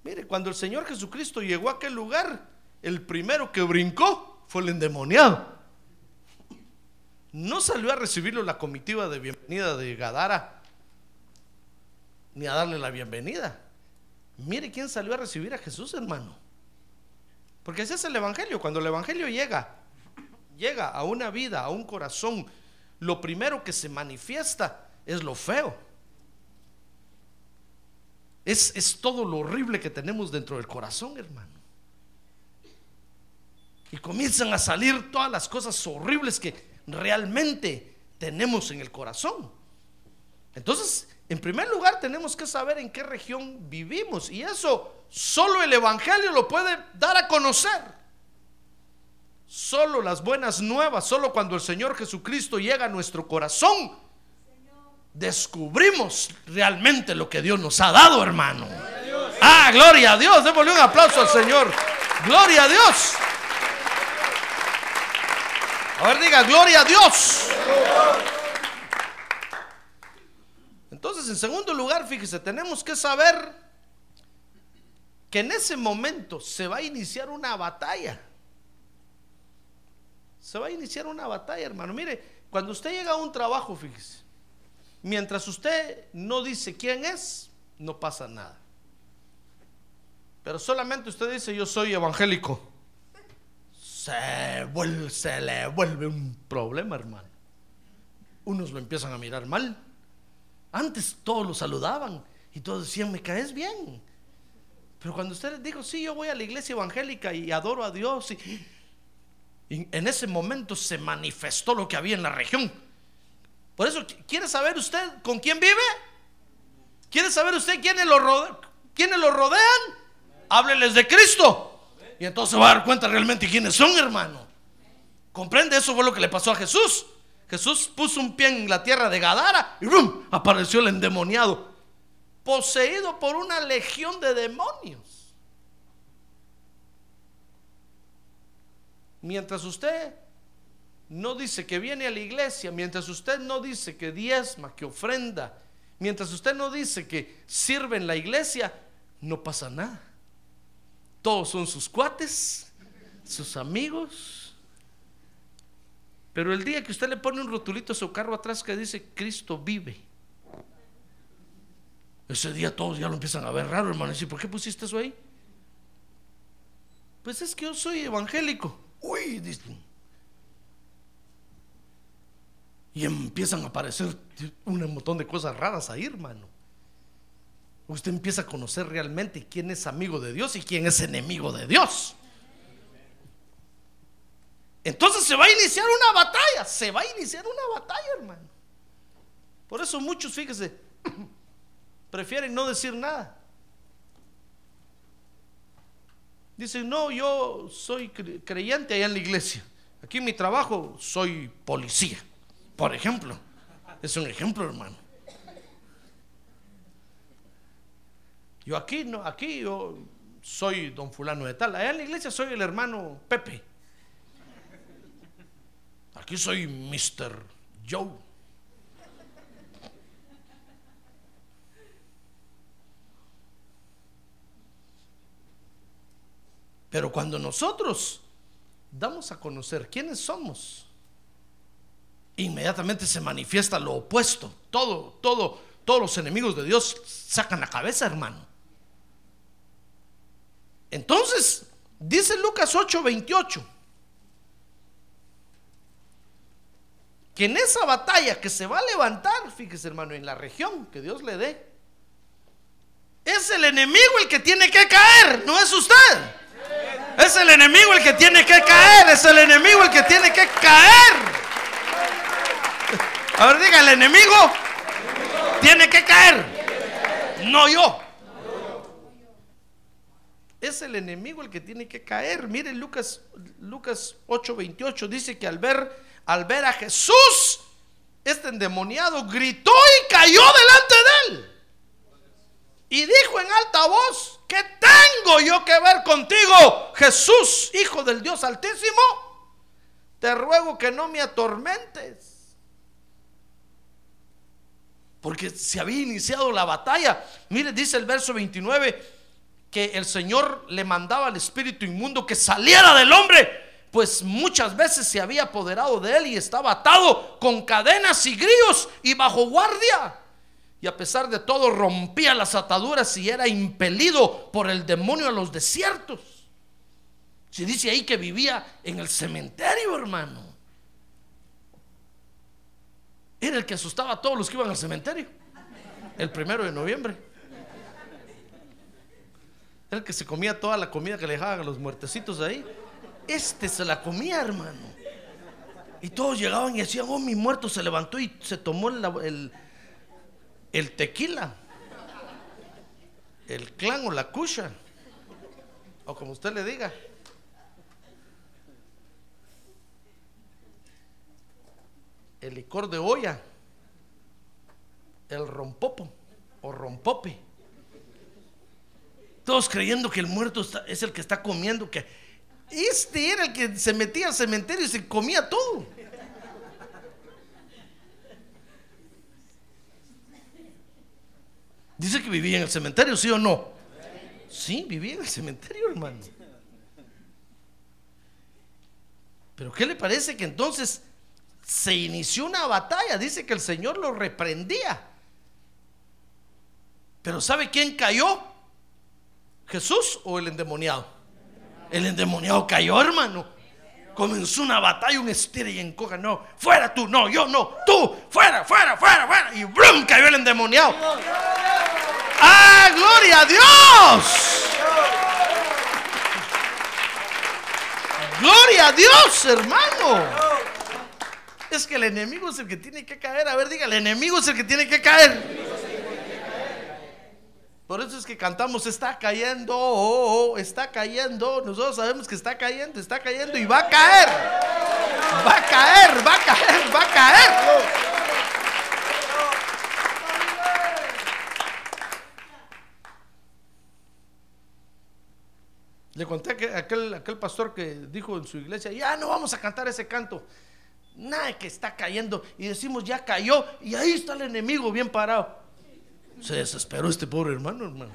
[0.04, 2.48] Mire, cuando el Señor Jesucristo llegó a aquel lugar,
[2.82, 5.60] el primero que brincó fue el endemoniado.
[7.32, 10.62] No salió a recibirlo la comitiva de bienvenida de Gadara
[12.34, 13.60] ni a darle la bienvenida.
[14.38, 16.36] Mire quién salió a recibir a Jesús, hermano.
[17.62, 18.60] Porque ese es el Evangelio.
[18.60, 19.76] Cuando el Evangelio llega,
[20.56, 22.46] llega a una vida, a un corazón,
[22.98, 25.76] lo primero que se manifiesta es lo feo.
[28.44, 31.50] Es, es todo lo horrible que tenemos dentro del corazón, hermano.
[33.90, 39.50] Y comienzan a salir todas las cosas horribles que realmente tenemos en el corazón.
[40.54, 45.72] Entonces, en primer lugar, tenemos que saber en qué región vivimos y eso solo el
[45.72, 48.02] Evangelio lo puede dar a conocer.
[49.46, 53.92] Solo las buenas nuevas, solo cuando el Señor Jesucristo llega a nuestro corazón,
[55.14, 58.66] descubrimos realmente lo que Dios nos ha dado, hermano.
[59.40, 60.44] Ah, gloria a Dios.
[60.44, 61.72] Démosle un aplauso al Señor.
[62.24, 63.14] Gloria a Dios.
[66.00, 67.48] A ver, diga, gloria a Dios.
[70.90, 73.52] Entonces, en segundo lugar, fíjese, tenemos que saber
[75.30, 78.20] que en ese momento se va a iniciar una batalla.
[80.38, 81.92] Se va a iniciar una batalla, hermano.
[81.92, 84.21] Mire, cuando usted llega a un trabajo, fíjese,
[85.02, 88.58] mientras usted no dice quién es, no pasa nada.
[90.42, 92.60] Pero solamente usted dice, yo soy evangélico.
[93.80, 95.10] Se, vuelve,
[95.40, 97.28] le vuelve un problema, hermano.
[98.44, 99.76] Unos lo empiezan a mirar mal
[100.72, 104.02] antes todos lo saludaban y todos decían, me caes bien.
[104.98, 108.30] Pero cuando usted dijo, sí, yo voy a la iglesia evangélica y adoro a Dios,
[108.30, 108.66] y,
[109.68, 112.72] en ese momento se manifestó lo que había en la región.
[113.76, 115.82] Por eso, ¿quiere saber usted con quién vive?
[117.10, 118.56] ¿Quiere saber usted quiénes lo, rodean?
[118.94, 119.80] quiénes lo rodean?
[120.48, 121.88] Hábleles de Cristo.
[122.18, 124.46] Y entonces va a dar cuenta realmente quiénes son, hermano.
[125.32, 125.76] ¿Comprende?
[125.76, 127.06] Eso fue lo que le pasó a Jesús.
[127.48, 130.24] Jesús puso un pie en la tierra de Gadara y ¡rum!
[130.30, 131.70] apareció el endemoniado,
[132.44, 135.22] poseído por una legión de demonios.
[139.22, 140.14] mientras usted
[141.12, 145.62] no dice que viene a la iglesia, mientras usted no dice que diezma, que ofrenda,
[145.98, 148.72] mientras usted no dice que sirve en la iglesia,
[149.20, 150.02] no pasa nada.
[151.20, 152.72] Todos son sus cuates,
[153.24, 154.54] sus amigos.
[156.32, 159.10] Pero el día que usted le pone un rotulito a su carro atrás que dice
[159.14, 160.00] Cristo vive,
[162.26, 164.14] ese día todos ya lo empiezan a ver raro, hermano.
[164.18, 165.14] ¿Y por qué pusiste eso ahí?
[167.22, 168.80] Pues es que yo soy evangélico.
[169.02, 169.91] Uy, dicen.
[172.94, 174.16] Y empiezan a aparecer
[174.64, 176.46] un montón de cosas raras ahí, hermano.
[177.88, 181.66] Usted empieza a conocer realmente quién es amigo de Dios y quién es enemigo de
[181.66, 182.14] Dios.
[184.84, 188.48] Entonces se va a iniciar una batalla, se va a iniciar una batalla, hermano.
[189.68, 190.74] Por eso muchos, fíjese,
[192.10, 193.38] prefieren no decir nada.
[196.56, 199.64] Dicen, no, yo soy creyente allá en la iglesia.
[200.02, 202.18] Aquí en mi trabajo soy policía.
[202.76, 203.38] Por ejemplo,
[204.00, 204.96] es un ejemplo, hermano.
[208.64, 209.98] Yo aquí no, aquí yo
[210.40, 211.74] soy don fulano de tal.
[211.74, 213.62] Allá en la iglesia soy el hermano Pepe.
[216.14, 217.42] Aquí soy Mr.
[217.88, 218.10] Joe.
[226.90, 228.20] Pero cuando nosotros
[228.90, 230.86] damos a conocer quiénes somos,
[232.36, 234.52] inmediatamente se manifiesta lo opuesto.
[234.70, 238.46] Todo, todo, todos los enemigos de Dios sacan la cabeza, hermano.
[240.90, 241.66] Entonces,
[241.98, 243.64] dice Lucas 8:28,
[247.34, 251.00] que en esa batalla que se va a levantar, fíjese hermano, en la región que
[251.00, 251.72] Dios le dé,
[253.24, 255.94] es el enemigo el que tiene que caer, no es usted.
[257.18, 260.46] Es el enemigo el que tiene que caer, es el enemigo el que tiene que
[260.60, 261.31] caer.
[263.42, 264.52] A ver, diga, el enemigo
[265.60, 266.46] tiene que caer.
[267.46, 267.98] No yo.
[270.60, 272.46] Es el enemigo el que tiene que caer.
[272.46, 273.20] Mire Lucas,
[273.58, 275.90] Lucas 8:28 dice que al ver,
[276.24, 277.58] al ver a Jesús,
[278.24, 281.64] este endemoniado gritó y cayó delante de él.
[282.90, 288.44] Y dijo en alta voz, ¿qué tengo yo que ver contigo, Jesús, Hijo del Dios
[288.44, 289.50] Altísimo?
[290.20, 292.31] Te ruego que no me atormentes
[295.22, 297.24] porque se había iniciado la batalla.
[297.48, 299.22] Mire, dice el verso 29
[299.70, 305.06] que el Señor le mandaba al espíritu inmundo que saliera del hombre, pues muchas veces
[305.06, 310.16] se había apoderado de él y estaba atado con cadenas y grillos y bajo guardia.
[310.80, 315.32] Y a pesar de todo rompía las ataduras y era impelido por el demonio a
[315.32, 316.18] los desiertos.
[317.50, 320.41] Se dice ahí que vivía en el cementerio, hermano
[323.42, 325.26] era el que asustaba a todos los que iban al cementerio.
[326.16, 327.16] El primero de noviembre.
[329.90, 332.64] Era el que se comía toda la comida que le dejaban a los muertecitos ahí.
[333.26, 334.80] Este se la comía, hermano.
[336.00, 339.52] Y todos llegaban y decían, oh, mi muerto se levantó y se tomó el,
[340.72, 341.54] el, tequila.
[343.48, 344.70] El clan o la cucha.
[346.04, 346.92] O como usted le diga.
[352.42, 353.40] El licor de olla,
[355.28, 356.12] el rompopo
[356.60, 357.38] o rompope.
[359.44, 362.04] Todos creyendo que el muerto es el que está comiendo, que
[362.70, 365.86] este era el que se metía al cementerio y se comía todo.
[371.96, 373.68] Dice que vivía en el cementerio, ¿sí o no?
[374.50, 376.18] Sí, vivía en el cementerio, hermano.
[379.54, 381.02] Pero ¿qué le parece que entonces
[381.72, 383.16] se inició una batalla.
[383.16, 385.00] Dice que el Señor lo reprendía.
[387.22, 388.42] Pero ¿sabe quién cayó?
[389.66, 391.06] ¿Jesús o el endemoniado?
[391.90, 393.46] El endemoniado cayó, hermano.
[394.14, 396.18] Comenzó una batalla, un estira y encoja.
[396.18, 399.54] No, fuera tú, no, yo no, tú, fuera, fuera, fuera, fuera.
[399.54, 400.04] Y ¡brum!
[400.04, 400.94] cayó el endemoniado.
[402.38, 404.68] ¡Ah, gloria a Dios!
[408.40, 410.51] Gloria a Dios, hermano.
[411.72, 413.48] Es que el enemigo es el que tiene que caer.
[413.48, 415.42] A ver, diga, el enemigo es el que tiene que caer.
[417.86, 421.62] Por eso es que cantamos, está cayendo, oh, oh, está cayendo.
[421.64, 424.28] Nosotros sabemos que está cayendo, está cayendo y va a caer.
[425.46, 428.02] Va a caer, va a caer, va a caer.
[436.14, 439.88] Le conté aquel, aquel pastor que dijo en su iglesia, ya no vamos a cantar
[439.88, 440.46] ese canto.
[441.16, 442.42] Nada que está cayendo.
[442.58, 443.64] Y decimos, ya cayó.
[443.80, 445.58] Y ahí está el enemigo bien parado.
[446.40, 448.12] Se desesperó este pobre hermano, hermano.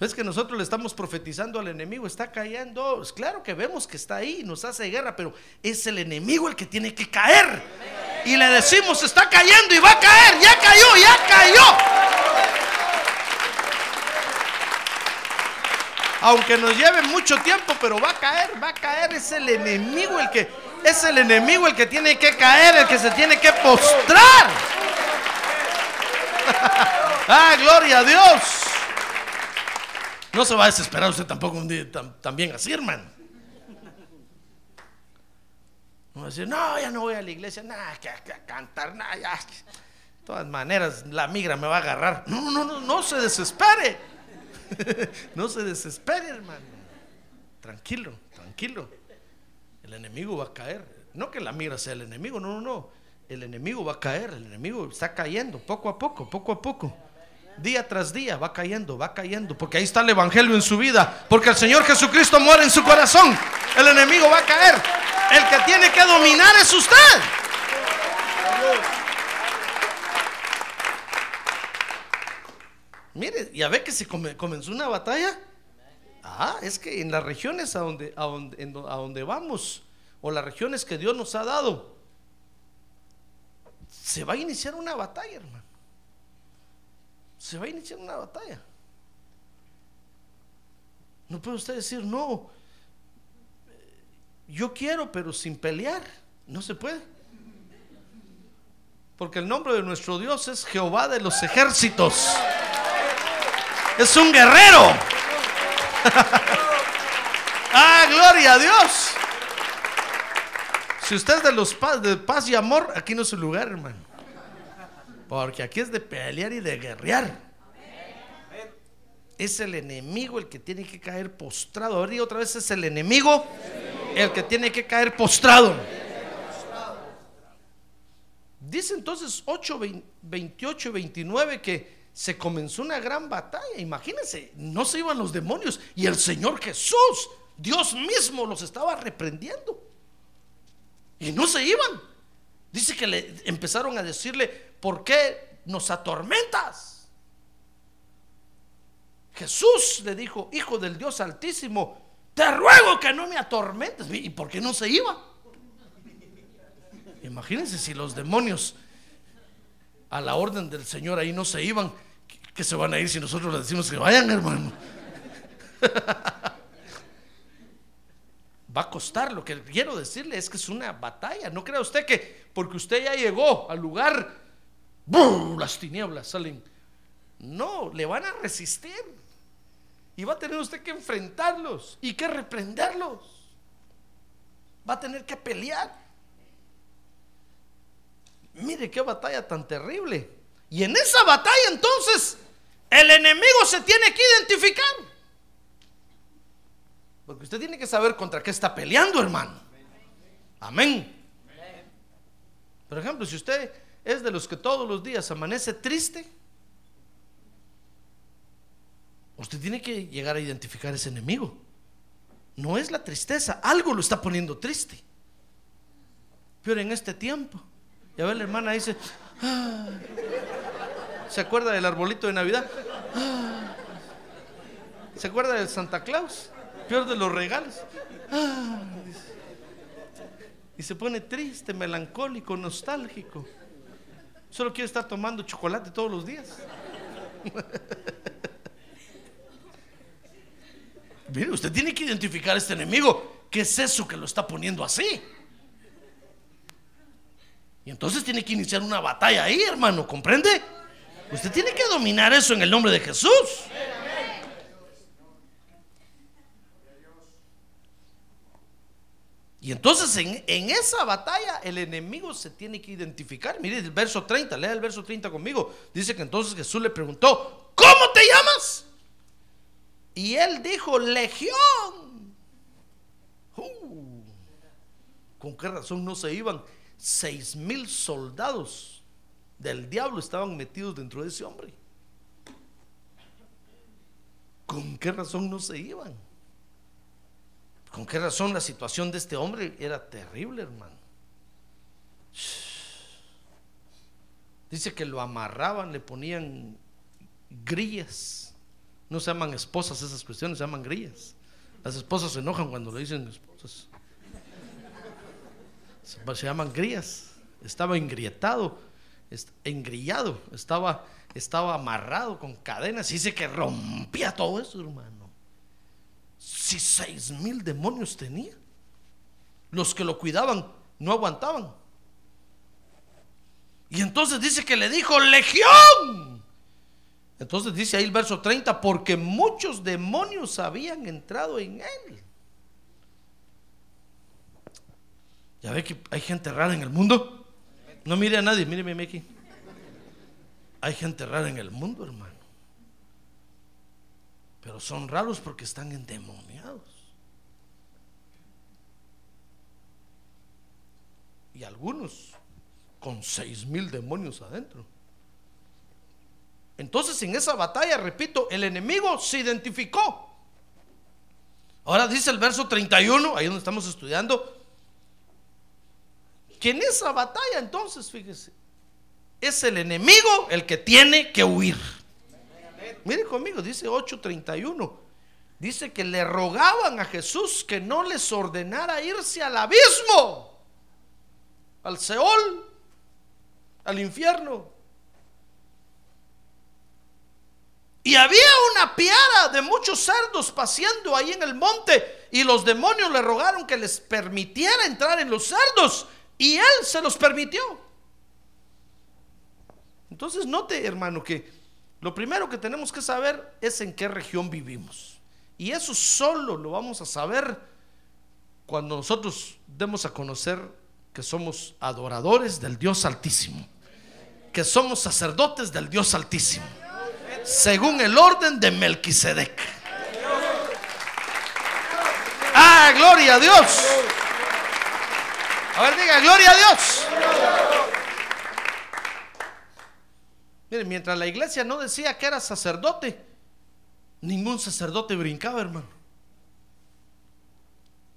[0.00, 3.02] Es que nosotros le estamos profetizando al enemigo, está cayendo.
[3.02, 6.56] Es claro que vemos que está ahí, nos hace guerra, pero es el enemigo el
[6.56, 7.62] que tiene que caer.
[8.24, 12.10] Y le decimos, está cayendo y va a caer, ya cayó, ya cayó.
[16.22, 19.12] Aunque nos lleve mucho tiempo, pero va a caer, va a caer.
[19.12, 20.48] Es el enemigo el que,
[20.84, 24.50] es el enemigo el que tiene que caer, el que se tiene que postrar.
[27.28, 28.42] ah, gloria a Dios.
[30.32, 31.86] No se va a desesperar usted tampoco un día
[32.20, 33.04] también así, hermano.
[36.14, 38.94] No va a decir, no, ya no voy a la iglesia, nada, que, a cantar,
[38.94, 39.34] nada, ya.
[39.34, 42.24] De todas maneras, la migra me va a agarrar.
[42.26, 43.96] No, no, no, no se desespere.
[45.34, 46.60] no se desespere, hermano.
[47.60, 48.99] Tranquilo, tranquilo.
[49.90, 50.84] El enemigo va a caer.
[51.14, 52.90] No que la migra sea el enemigo, no, no, no.
[53.28, 56.94] El enemigo va a caer, el enemigo está cayendo poco a poco, poco a poco
[57.56, 61.26] día tras día va cayendo, va cayendo, porque ahí está el Evangelio en su vida,
[61.28, 63.36] porque el Señor Jesucristo muere en su corazón,
[63.76, 64.76] el enemigo va a caer,
[65.32, 66.96] el que tiene que dominar es usted.
[73.14, 75.36] Mire, ya ve que se comenzó una batalla.
[76.22, 79.82] Ah, es que en las regiones a donde, a donde, a donde vamos,
[80.20, 81.96] o las regiones que Dios nos ha dado,
[83.88, 85.70] se va a iniciar una batalla, hermano
[87.40, 88.60] se va a iniciar una batalla.
[91.30, 92.50] No puede usted decir, no,
[94.46, 96.02] yo quiero, pero sin pelear.
[96.46, 97.00] No se puede.
[99.16, 102.28] Porque el nombre de nuestro Dios es Jehová de los ejércitos.
[103.98, 104.92] Es un guerrero.
[107.72, 109.10] Ah, gloria a Dios.
[111.02, 113.68] Si usted es de los paz, de paz y amor, aquí no es su lugar,
[113.68, 113.96] hermano.
[115.28, 117.36] Porque aquí es de pelear y de guerrear.
[119.38, 122.02] Es el enemigo el que tiene que caer postrado.
[122.02, 123.46] A ver, otra vez es el enemigo
[124.14, 125.74] el que tiene que caer postrado.
[128.60, 129.80] Dice entonces 8,
[130.22, 133.78] 28, 29 que se comenzó una gran batalla.
[133.78, 139.82] Imagínense, no se iban los demonios y el Señor Jesús, Dios mismo, los estaba reprendiendo.
[141.18, 142.02] Y no se iban.
[142.70, 147.08] Dice que le empezaron a decirle, ¿por qué nos atormentas?
[149.32, 154.08] Jesús le dijo, Hijo del Dios Altísimo, te ruego que no me atormentes.
[154.12, 155.24] ¿Y por qué no se iba?
[157.22, 158.74] Imagínense si los demonios
[160.10, 161.90] a la orden del Señor ahí no se iban,
[162.54, 164.72] que se van a ir si nosotros les decimos que vayan, hermano.
[168.76, 171.50] Va a costar, lo que quiero decirle es que es una batalla.
[171.50, 174.40] No crea usted que porque usted ya llegó al lugar
[175.58, 176.62] las tinieblas salen.
[177.40, 179.18] No, le van a resistir.
[180.16, 183.48] Y va a tener usted que enfrentarlos y que reprenderlos.
[184.88, 185.90] Va a tener que pelear.
[188.54, 190.39] Mire qué batalla tan terrible.
[190.70, 192.38] Y en esa batalla entonces
[192.88, 194.84] el enemigo se tiene que identificar.
[197.26, 199.60] Porque usted tiene que saber contra qué está peleando, hermano.
[200.60, 201.16] Amén.
[202.88, 203.72] Por ejemplo, si usted
[204.04, 206.26] es de los que todos los días amanece triste,
[209.36, 211.56] usted tiene que llegar a identificar ese enemigo.
[212.56, 215.00] No es la tristeza, algo lo está poniendo triste.
[216.62, 217.62] Pero en este tiempo,
[218.16, 218.96] ya ve la hermana dice,
[219.40, 219.88] ah".
[221.30, 222.68] ¿Se acuerda del arbolito de Navidad?
[223.14, 223.74] Ah".
[225.16, 226.50] ¿Se acuerda del Santa Claus?
[226.88, 227.80] Peor de los regalos.
[228.30, 228.82] Ah",
[230.76, 233.46] y se pone triste, melancólico, nostálgico.
[234.48, 236.58] Solo quiere estar tomando chocolate todos los días.
[241.32, 243.44] Mire, usted tiene que identificar a este enemigo.
[243.50, 245.22] ¿Qué es eso que lo está poniendo así?
[247.84, 250.62] Y entonces tiene que iniciar una batalla ahí, hermano, ¿comprende?
[251.32, 253.30] Usted tiene que dominar eso en el nombre de Jesús.
[259.62, 263.60] Y entonces en, esa batalla el enemigo se tiene que identificar.
[263.60, 265.74] Mire el verso 30, lea el verso 30 conmigo.
[265.92, 268.86] Dice que entonces Jesús le preguntó, ¿cómo te llamas?
[270.14, 272.34] Y él dijo, Legión.
[273.56, 274.22] Uh,
[275.38, 276.62] ¿Con qué razón no se iban?
[276.96, 278.99] Seis mil soldados
[279.60, 281.72] del diablo estaban metidos dentro de ese hombre.
[284.66, 286.14] ¿Con qué razón no se iban?
[287.92, 290.94] ¿Con qué razón la situación de este hombre era terrible, hermano?
[294.70, 296.76] Dice que lo amarraban, le ponían
[297.64, 298.54] grillas.
[299.08, 301.34] No se llaman esposas esas cuestiones, se llaman grillas.
[301.82, 303.88] Las esposas se enojan cuando le dicen esposas.
[306.04, 307.32] Se, llaman grillas.
[307.64, 308.89] Estaba engrietado, est-
[309.64, 311.04] engrillado, estaba,
[311.34, 313.10] estaba amarrado con cadenas.
[313.10, 315.30] Y dice que rompía todo eso, hermano.
[316.38, 318.54] Si seis mil demonios tenía,
[319.70, 320.66] los que lo cuidaban
[320.98, 321.72] no aguantaban.
[323.88, 326.42] Y entonces dice que le dijo, legión.
[327.38, 332.22] Entonces dice ahí el verso 30, porque muchos demonios habían entrado en él.
[335.62, 337.39] Ya ve que hay gente rara en el mundo.
[338.10, 339.22] No mire a nadie, míreme aquí.
[340.80, 342.34] Hay gente rara en el mundo, hermano.
[344.64, 346.82] Pero son raros porque están endemoniados.
[351.54, 352.32] Y algunos
[352.98, 354.84] con seis mil demonios adentro.
[356.78, 360.34] Entonces en esa batalla, repito, el enemigo se identificó.
[361.84, 364.59] Ahora dice el verso 31, ahí donde estamos estudiando,
[366.60, 368.52] que en esa batalla entonces, fíjese,
[369.40, 371.76] es el enemigo el que tiene que huir.
[373.04, 374.98] Mire conmigo, dice 8:31.
[375.58, 380.58] Dice que le rogaban a Jesús que no les ordenara irse al abismo,
[381.82, 382.66] al Seol,
[383.84, 384.68] al infierno.
[388.02, 393.10] Y había una piara de muchos cerdos paseando ahí en el monte y los demonios
[393.10, 396.06] le rogaron que les permitiera entrar en los cerdos
[396.40, 397.60] y él se los permitió.
[400.10, 401.52] Entonces note, hermano, que
[402.00, 405.18] lo primero que tenemos que saber es en qué región vivimos.
[405.58, 407.60] Y eso solo lo vamos a saber
[408.64, 410.58] cuando nosotros demos a conocer
[411.12, 413.68] que somos adoradores del Dios Altísimo,
[414.50, 416.64] que somos sacerdotes del Dios Altísimo,
[417.44, 419.60] según el orden de Melquisedec.
[422.54, 424.00] Ah, gloria a Dios.
[425.80, 427.06] A ver, diga, gloria a Dios.
[430.68, 433.18] Miren, mientras la iglesia no decía que era sacerdote,
[434.20, 435.86] ningún sacerdote brincaba, hermano.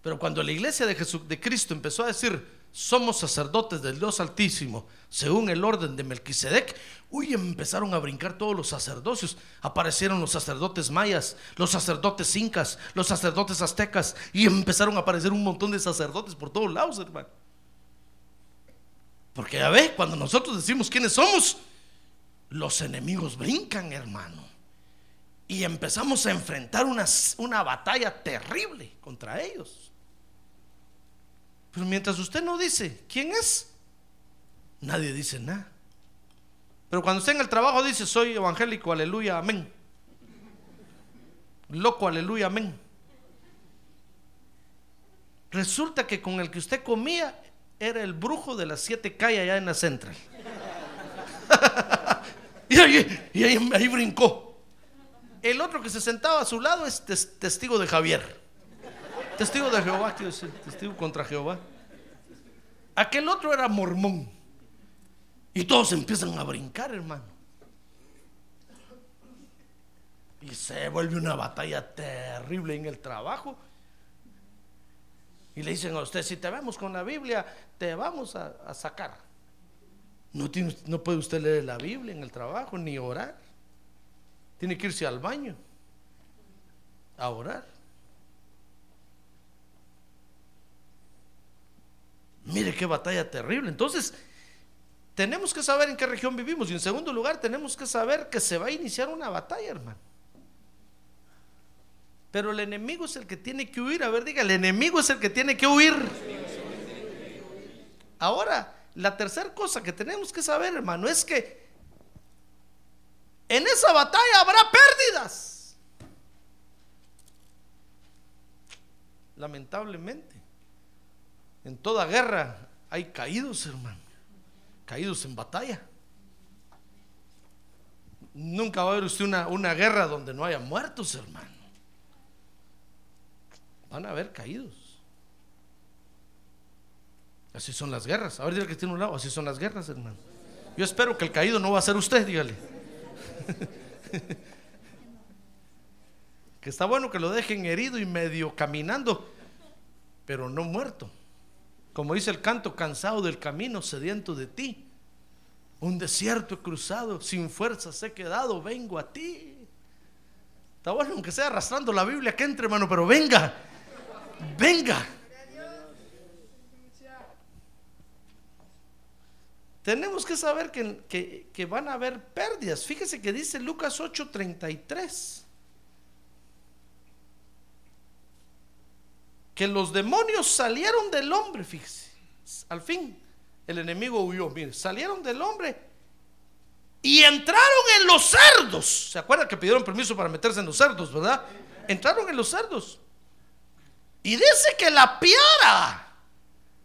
[0.01, 4.19] Pero cuando la iglesia de, Jesús, de Cristo empezó a decir, somos sacerdotes del Dios
[4.19, 6.75] Altísimo, según el orden de Melquisedec,
[7.11, 9.37] uy, empezaron a brincar todos los sacerdocios.
[9.61, 15.45] Aparecieron los sacerdotes mayas, los sacerdotes incas, los sacerdotes aztecas, y empezaron a aparecer un
[15.45, 17.29] montón de sacerdotes por todos lados, hermano.
[19.33, 21.57] Porque ya ve, cuando nosotros decimos quiénes somos,
[22.49, 24.43] los enemigos brincan, hermano.
[25.47, 27.05] Y empezamos a enfrentar una,
[27.37, 29.91] una batalla terrible contra ellos.
[31.71, 33.71] Pero mientras usted no dice quién es,
[34.79, 35.67] nadie dice nada.
[36.89, 39.71] Pero cuando usted en el trabajo dice, soy evangélico, aleluya, amén.
[41.69, 42.79] Loco, aleluya, amén.
[45.49, 47.39] Resulta que con el que usted comía
[47.87, 50.15] era el brujo de las siete calles allá en la central.
[52.69, 54.57] y ahí, y ahí, ahí brincó.
[55.41, 58.41] El otro que se sentaba a su lado es tes- testigo de Javier.
[59.37, 61.59] Testigo de Jehová, quiero decir, testigo contra Jehová.
[62.95, 64.29] Aquel otro era mormón.
[65.53, 67.23] Y todos empiezan a brincar, hermano.
[70.41, 73.57] Y se vuelve una batalla terrible en el trabajo.
[75.55, 77.45] Y le dicen a usted, si te vemos con la Biblia,
[77.77, 79.15] te vamos a, sacar.
[80.33, 80.49] No,
[80.87, 83.37] no puede usted leer la Biblia en el trabajo, ni orar.
[84.57, 85.55] Tiene que irse al baño
[87.17, 87.65] a orar.
[92.45, 93.69] Mire qué batalla terrible.
[93.69, 94.13] Entonces,
[95.15, 96.69] tenemos que saber en qué región vivimos.
[96.69, 100.12] Y en segundo lugar, tenemos que saber que se va a iniciar una batalla, hermano.
[102.33, 104.03] Pero el enemigo es el que tiene que huir.
[104.03, 105.93] A ver, diga, el enemigo es el que tiene que huir.
[108.17, 111.69] Ahora, la tercera cosa que tenemos que saber, hermano, es que
[113.47, 115.75] en esa batalla habrá pérdidas.
[119.35, 120.35] Lamentablemente,
[121.63, 124.01] en toda guerra hay caídos, hermano.
[124.87, 125.83] Caídos en batalla.
[128.33, 131.62] Nunca va a haber usted una, una guerra donde no haya muertos, hermano.
[133.93, 134.73] Van a haber caídos.
[137.53, 138.39] Así son las guerras.
[138.39, 139.13] A ver, dígale que tiene un lado.
[139.13, 140.15] Así son las guerras, hermano.
[140.75, 142.55] Yo espero que el caído no va a ser usted, dígale.
[146.59, 149.29] Que está bueno que lo dejen herido y medio caminando,
[150.25, 151.11] pero no muerto.
[151.91, 154.87] Como dice el canto, cansado del camino, sediento de ti.
[155.81, 159.57] Un desierto he cruzado, sin fuerzas he quedado, vengo a ti.
[160.77, 163.53] Está bueno, aunque sea arrastrando la Biblia, que entre, hermano, pero venga,
[164.57, 165.05] venga.
[169.83, 172.85] Tenemos que saber que, que, van a haber pérdidas.
[172.85, 175.41] Fíjese que dice Lucas 8:33.
[179.53, 182.11] Que los demonios salieron del hombre, fíjese.
[182.69, 183.21] Al fin,
[183.67, 184.49] el enemigo huyó.
[184.49, 185.77] Mire, salieron del hombre
[187.01, 189.09] y entraron en los cerdos.
[189.11, 191.43] ¿Se acuerdan que pidieron permiso para meterse en los cerdos, verdad?
[191.89, 192.99] Entraron en los cerdos.
[194.23, 196.07] Y dice que la piara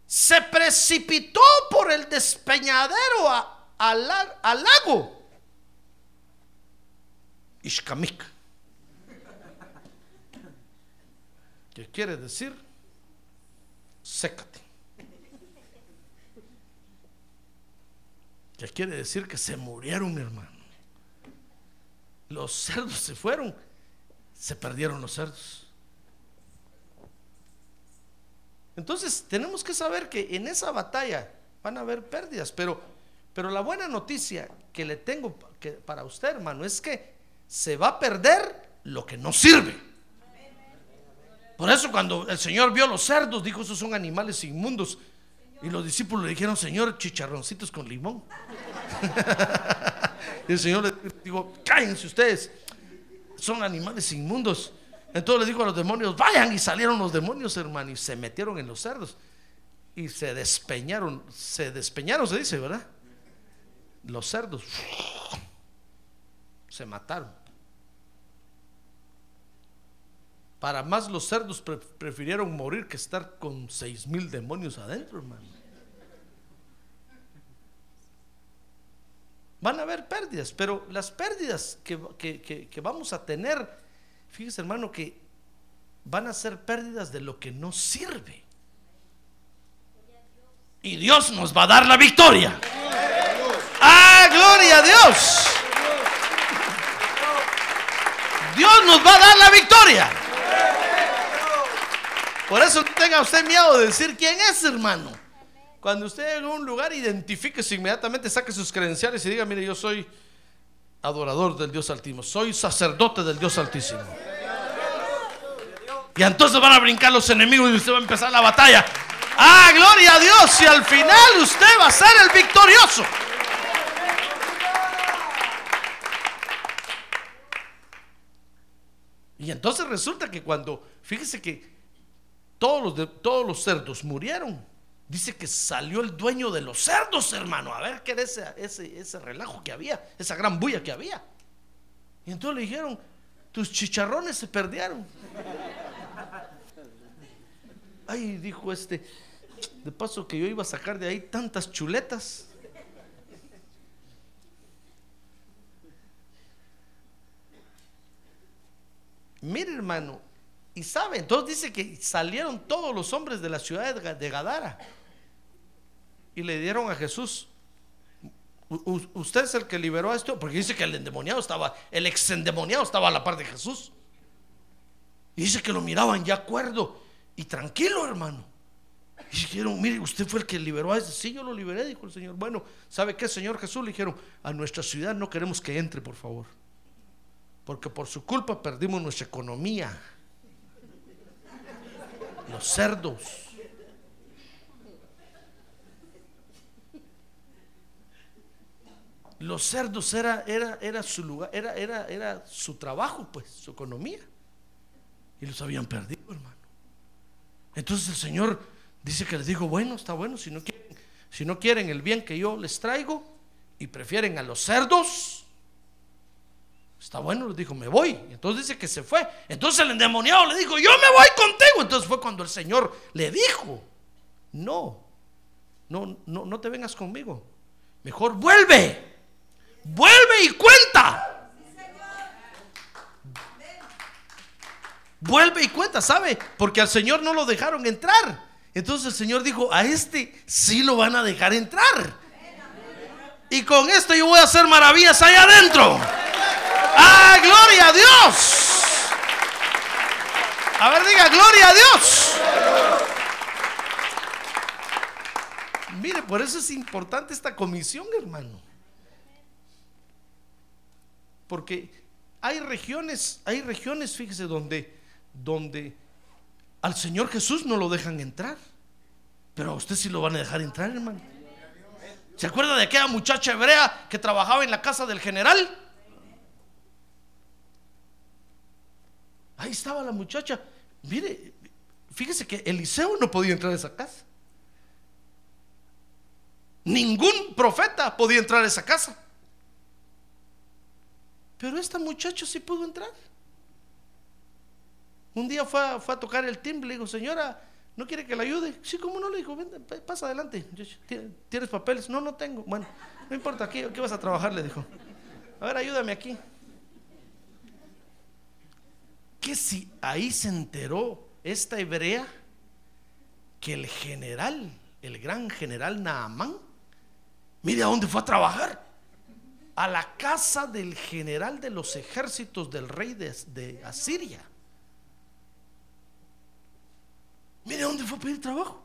[0.05, 3.29] se precipitó por el despeñadero
[3.77, 5.29] al lago.
[7.61, 8.25] Ishkamik.
[11.73, 12.53] ¿Qué quiere decir?
[14.03, 14.59] Sécate.
[18.57, 19.27] ¿Qué quiere decir?
[19.27, 20.49] Que se murieron, hermano.
[22.27, 23.55] Los cerdos se fueron,
[24.37, 25.58] se perdieron los cerdos.
[28.79, 31.29] Entonces tenemos que saber que en esa batalla
[31.61, 32.79] van a haber pérdidas, pero,
[33.33, 35.37] pero la buena noticia que le tengo
[35.85, 37.13] para usted, hermano, es que
[37.45, 39.77] se va a perder lo que no sirve.
[41.57, 44.97] Por eso cuando el Señor vio los cerdos, dijo, esos son animales inmundos.
[45.61, 48.23] Y los discípulos le dijeron, Señor, chicharroncitos con limón.
[50.47, 52.49] y el Señor le dijo, cállense ustedes,
[53.35, 54.71] son animales inmundos.
[55.13, 58.59] Entonces le dijo a los demonios, vayan y salieron los demonios, hermano, y se metieron
[58.59, 59.17] en los cerdos.
[59.95, 62.85] Y se despeñaron, se despeñaron, se dice, ¿verdad?
[64.03, 64.63] Los cerdos
[66.69, 67.31] se mataron.
[70.59, 75.47] Para más los cerdos prefirieron morir que estar con seis mil demonios adentro, hermano.
[79.61, 81.99] Van a haber pérdidas, pero las pérdidas que,
[82.69, 83.88] que vamos a tener
[84.31, 85.19] Fíjese, hermano, que
[86.05, 88.43] van a ser pérdidas de lo que no sirve.
[90.81, 92.59] Y Dios nos va a dar la victoria.
[93.81, 95.47] ¡Ah, gloria a Dios!
[98.55, 100.09] Dios nos va a dar la victoria.
[102.47, 105.11] Por eso no tenga usted miedo de decir quién es, hermano.
[105.79, 109.75] Cuando usted llegue a un lugar, identifíquese inmediatamente, saque sus credenciales y diga, mire, yo
[109.75, 110.05] soy
[111.01, 114.01] adorador del Dios Altísimo, soy sacerdote del Dios Altísimo.
[116.15, 118.85] Y entonces van a brincar los enemigos y usted va a empezar la batalla.
[119.37, 120.61] Ah, gloria a Dios.
[120.61, 123.03] Y al final usted va a ser el victorioso.
[129.37, 131.65] Y entonces resulta que cuando, fíjese que
[132.57, 134.68] todos los, todos los cerdos murieron,
[135.09, 139.19] Dice que salió el dueño de los cerdos, hermano, a ver qué era ese, ese,
[139.19, 141.23] relajo que había, esa gran bulla que había.
[142.27, 142.99] Y entonces le dijeron,
[143.51, 145.03] tus chicharrones se perdieron.
[148.05, 149.03] Ay, dijo este,
[149.83, 152.45] de paso que yo iba a sacar de ahí tantas chuletas.
[159.41, 160.21] Mire, hermano,
[160.75, 164.77] y sabe, entonces dice que salieron todos los hombres de la ciudad de Gadara
[166.35, 167.47] y le dieron a Jesús.
[168.67, 172.29] usted es el que liberó a esto, porque dice que el endemoniado estaba, el ex
[172.29, 173.91] endemoniado estaba a la par de Jesús.
[175.35, 177.01] Y dice que lo miraban ya cuerdo
[177.35, 178.43] y tranquilo, hermano.
[179.31, 181.11] Y dijeron, mire, usted fue el que liberó a ese.
[181.11, 182.35] Sí, yo lo liberé, dijo el Señor.
[182.35, 183.83] Bueno, ¿sabe qué, Señor Jesús?
[183.83, 186.45] Le dijeron, a nuestra ciudad no queremos que entre, por favor.
[187.63, 190.01] Porque por su culpa perdimos nuestra economía.
[192.51, 193.48] Los cerdos
[199.39, 204.19] los cerdos era, era, era su lugar, era, era, era su trabajo, pues, su economía.
[205.39, 206.55] Y los habían perdido, hermano.
[207.75, 208.61] Entonces el Señor
[209.01, 210.97] dice que les dijo, bueno, está bueno, si no quieren,
[211.29, 213.23] si no quieren el bien que yo les traigo
[213.77, 215.45] y prefieren a los cerdos,
[216.99, 218.19] está bueno, les dijo, me voy.
[218.31, 219.25] Entonces dice que se fue.
[219.47, 221.81] Entonces el endemoniado le dijo, yo me voy contigo.
[221.81, 223.81] Entonces fue cuando el Señor le dijo,
[224.51, 224.99] no,
[225.87, 227.41] no, no, no te vengas conmigo.
[228.03, 229.08] Mejor vuelve
[229.83, 231.25] Vuelve y cuenta.
[235.21, 236.37] Vuelve y cuenta, ¿sabe?
[236.57, 238.47] Porque al Señor no lo dejaron entrar.
[238.73, 242.13] Entonces el Señor dijo, a este sí lo van a dejar entrar.
[243.49, 245.99] Y con esto yo voy a hacer maravillas allá adentro.
[246.95, 248.69] ¡Ah, gloria a Dios!
[250.79, 252.35] A ver, diga, gloria a Dios.
[256.01, 258.61] Mire, por eso es importante esta comisión, hermano.
[261.49, 261.89] Porque
[262.41, 264.95] hay regiones, hay regiones, fíjese, donde,
[265.33, 265.97] donde
[266.79, 268.55] al Señor Jesús no lo dejan entrar.
[269.55, 271.19] Pero a usted sí lo van a dejar entrar, hermano.
[272.37, 275.57] ¿Se acuerda de aquella muchacha hebrea que trabajaba en la casa del general?
[279.57, 280.61] Ahí estaba la muchacha.
[281.01, 281.51] Mire,
[282.13, 284.23] fíjese que Eliseo no podía entrar a esa casa.
[286.83, 289.17] Ningún profeta podía entrar a esa casa.
[291.59, 293.09] Pero esta muchacha sí pudo entrar.
[295.35, 297.61] Un día fue a, fue a tocar el timbre, le digo, señora,
[297.95, 298.79] ¿no quiere que la ayude?
[298.81, 299.29] Sí, ¿cómo no?
[299.29, 299.69] Le dijo, ven,
[300.05, 300.65] pasa adelante.
[301.49, 302.09] ¿Tienes papeles?
[302.09, 302.63] No, no tengo.
[302.63, 302.87] Bueno,
[303.29, 304.53] no importa, aquí, ¿qué vas a trabajar?
[304.53, 304.85] Le dijo.
[305.59, 306.37] A ver, ayúdame aquí.
[309.41, 312.25] Que si ahí se enteró esta hebrea
[313.59, 316.55] que el general, el gran general Naamán,
[317.61, 318.88] mire a dónde fue a trabajar.
[319.79, 324.41] A la casa del general de los ejércitos del rey de, Asiria.
[327.63, 328.83] Mire dónde fue a pedir trabajo.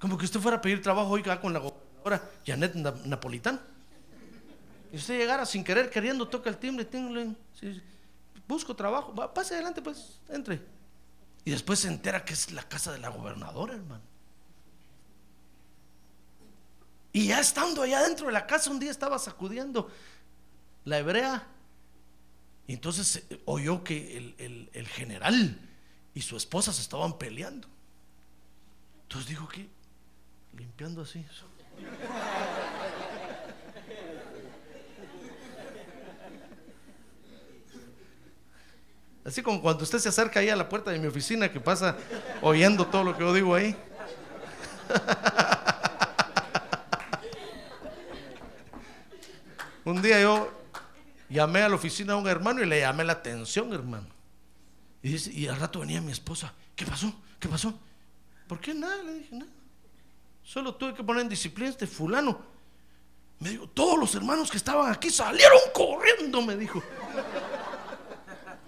[0.00, 2.74] Como que usted fuera a pedir trabajo hoy con la gobernadora Janet
[3.04, 3.60] Napolitán.
[4.90, 7.34] Y usted llegara sin querer, queriendo, toca el timbre, timbre
[8.46, 10.62] busco trabajo, pase adelante, pues, entre.
[11.44, 14.07] Y después se entera que es la casa de la gobernadora, hermano.
[17.12, 19.90] Y ya estando allá dentro de la casa, un día estaba sacudiendo
[20.84, 21.46] la hebrea.
[22.66, 25.58] Y entonces eh, oyó que el, el general
[26.14, 27.68] y su esposa se estaban peleando.
[29.04, 29.68] Entonces dijo que,
[30.54, 31.24] limpiando así.
[39.24, 41.96] Así como cuando usted se acerca ahí a la puerta de mi oficina que pasa
[42.40, 43.76] oyendo todo lo que yo digo ahí.
[49.90, 50.50] un día yo
[51.28, 54.06] llamé a la oficina a un hermano y le llamé la atención, hermano.
[55.02, 56.52] Y, dice, y al rato venía mi esposa.
[56.74, 57.12] ¿Qué pasó?
[57.38, 57.74] ¿Qué pasó?
[58.46, 59.02] ¿Por qué nada?
[59.02, 59.50] Le dije, nada.
[60.42, 62.40] Solo tuve que poner en disciplina este fulano.
[63.38, 66.82] Me dijo, todos los hermanos que estaban aquí salieron corriendo, me dijo.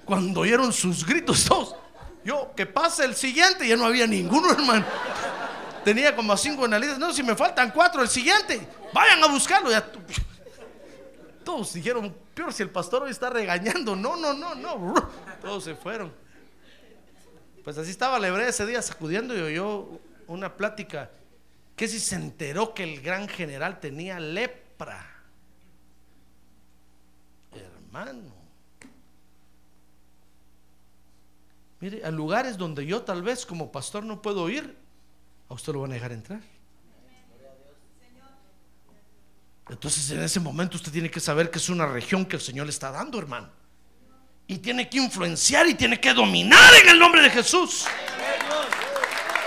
[0.04, 1.74] Cuando oyeron sus gritos todos,
[2.24, 4.84] yo, que pase el siguiente, ya no había ninguno, hermano.
[5.84, 6.98] Tenía como a cinco analistas.
[6.98, 9.70] No, si me faltan cuatro, el siguiente, vayan a buscarlo.
[9.70, 9.90] Ya,
[11.50, 13.96] todos dijeron, peor si el pastor hoy está regañando.
[13.96, 14.94] No, no, no, no.
[15.42, 16.12] Todos se fueron.
[17.64, 21.10] Pues así estaba la hebrea ese día sacudiendo y oyó una plática.
[21.74, 25.04] Que si se enteró que el gran general tenía lepra.
[27.52, 28.32] Hermano.
[31.80, 34.76] Mire, a lugares donde yo tal vez como pastor no puedo ir,
[35.48, 36.42] a usted lo van a dejar entrar.
[39.70, 42.66] Entonces en ese momento usted tiene que saber que es una región que el Señor
[42.66, 43.48] le está dando, hermano.
[44.48, 47.86] Y tiene que influenciar y tiene que dominar en el nombre de Jesús.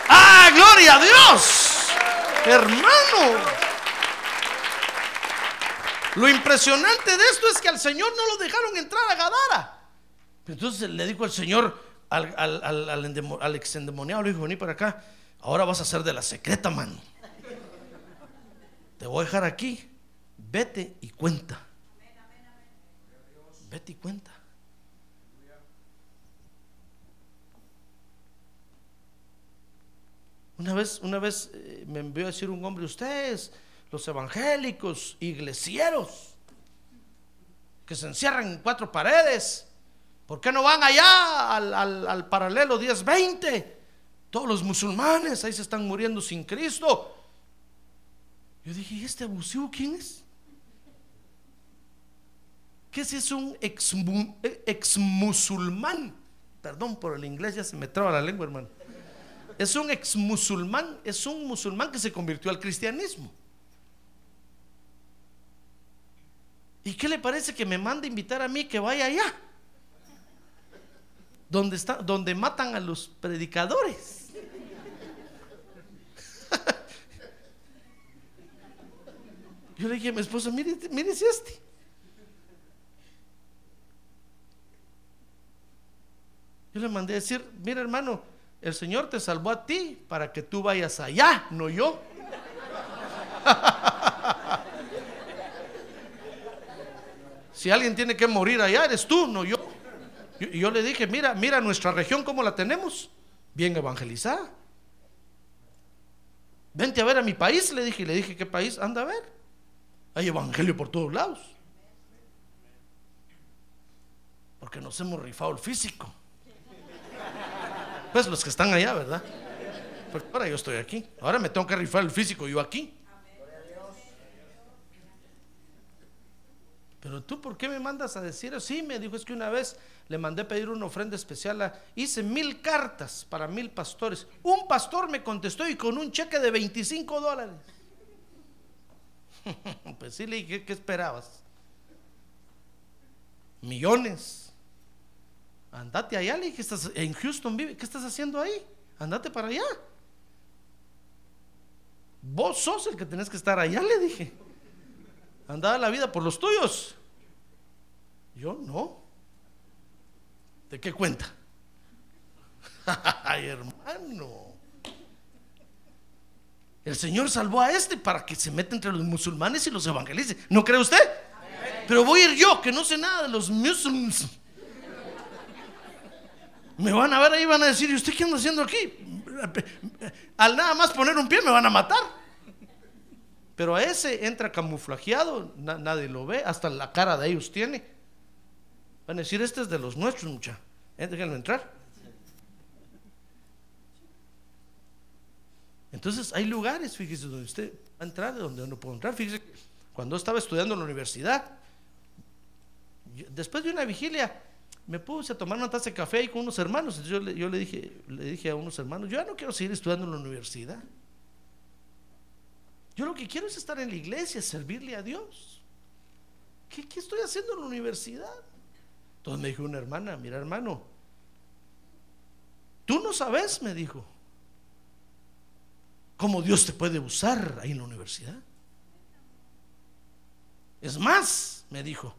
[0.08, 1.90] ¡Ah, gloria a Dios!
[2.46, 3.54] Hermano.
[6.16, 9.90] Lo impresionante de esto es que al Señor no lo dejaron entrar a Gadara.
[10.48, 11.78] Entonces le dijo al Señor,
[12.10, 12.90] al, al,
[13.42, 15.04] al, ex endemoniado, le dijo, vení para acá,
[15.42, 16.96] ahora vas a ser de la secreta, mano.
[19.00, 19.90] Te voy a dejar aquí,
[20.52, 21.66] vete y cuenta.
[23.70, 24.32] Vete y cuenta.
[30.60, 33.52] Una vez, una vez eh, me envió a decir un hombre, ustedes,
[33.92, 36.36] los evangélicos, iglesieros,
[37.86, 39.68] que se encierran en cuatro paredes,
[40.26, 43.66] ¿Por qué no van allá al, al, al paralelo 10-20?
[44.30, 47.16] Todos los musulmanes ahí se están muriendo sin Cristo.
[48.64, 50.23] Yo dije, ¿y este abusivo quién es?
[52.94, 53.94] ¿Qué si es un ex,
[54.66, 56.16] ex musulmán?
[56.62, 58.70] Perdón por el inglés, ya se me traba la lengua, hermano.
[59.58, 63.32] Es un ex musulmán, es un musulmán que se convirtió al cristianismo.
[66.84, 69.34] ¿Y qué le parece que me manda invitar a mí que vaya allá?
[71.54, 74.30] donde, está, donde matan a los predicadores.
[79.78, 81.62] Yo le dije a mi esposa, mire, mire si este.
[86.74, 88.22] Yo le mandé a decir, mira hermano,
[88.62, 92.02] el Señor te salvó a ti para que tú vayas allá, no yo.
[97.54, 99.58] si alguien tiene que morir allá, eres tú, no yo.
[100.40, 103.12] Yo, yo le dije, mira, mira nuestra región cómo la tenemos,
[103.54, 104.50] bien evangelizada.
[106.74, 108.80] Vente a ver a mi país, le dije, y le dije, ¿qué país?
[108.80, 109.32] Anda a ver.
[110.16, 111.40] Hay evangelio por todos lados.
[114.60, 116.12] Porque nos hemos rifado el físico.
[118.14, 119.24] Pues los que están allá, ¿verdad?
[120.12, 121.04] Porque ahora yo estoy aquí.
[121.20, 122.94] Ahora me tengo que rifar el físico yo aquí.
[127.00, 128.82] Pero tú, ¿por qué me mandas a decir así?
[128.84, 129.76] Me dijo, es que una vez
[130.08, 131.74] le mandé pedir una ofrenda especial.
[131.96, 134.28] hice mil cartas para mil pastores.
[134.44, 137.56] Un pastor me contestó y con un cheque de 25 dólares.
[140.00, 141.42] pues sí, le dije, ¿qué esperabas?
[143.62, 144.43] Millones.
[145.74, 147.76] Andate allá, le dije, estás en Houston, vive.
[147.76, 148.64] ¿Qué estás haciendo ahí?
[149.00, 149.64] Andate para allá.
[152.22, 154.32] Vos sos el que tenés que estar allá, le dije.
[155.48, 156.96] Andaba la vida por los tuyos.
[158.36, 159.02] Yo no.
[160.70, 161.34] ¿De qué cuenta?
[163.24, 164.54] Ay, hermano.
[166.86, 170.38] El Señor salvó a este para que se meta entre los musulmanes y los evangelice.
[170.50, 171.02] ¿No cree usted?
[171.88, 174.43] Pero voy a ir yo, que no sé nada de los musulmanes.
[176.78, 178.94] Me van a ver ahí, van a decir, ¿y usted qué anda haciendo aquí?
[180.38, 182.00] Al nada más poner un pie me van a matar.
[183.56, 187.84] Pero a ese entra camuflajeado, na- nadie lo ve, hasta la cara de ellos tiene.
[189.06, 190.58] Van a decir, este es de los nuestros, mucha.
[190.98, 191.72] Eh, entrar.
[195.92, 199.14] Entonces hay lugares, fíjese, donde usted va a entrar, donde no puede entrar.
[199.14, 199.44] Fíjese,
[199.94, 201.46] cuando estaba estudiando en la universidad,
[203.30, 204.42] después de una vigilia,
[204.86, 206.98] me puse a tomar una taza de café ahí con unos hermanos.
[206.98, 209.54] Entonces yo, le, yo le dije, le dije a unos hermanos, yo ya no quiero
[209.54, 210.84] seguir estudiando en la universidad.
[212.96, 215.62] Yo lo que quiero es estar en la iglesia, servirle a Dios.
[216.70, 218.44] ¿Qué, qué estoy haciendo en la universidad?
[219.18, 220.84] Entonces me dijo una hermana, mira hermano,
[222.86, 224.06] tú no sabes, me dijo,
[226.18, 228.36] cómo Dios te puede usar ahí en la universidad.
[230.82, 232.14] Es más, me dijo,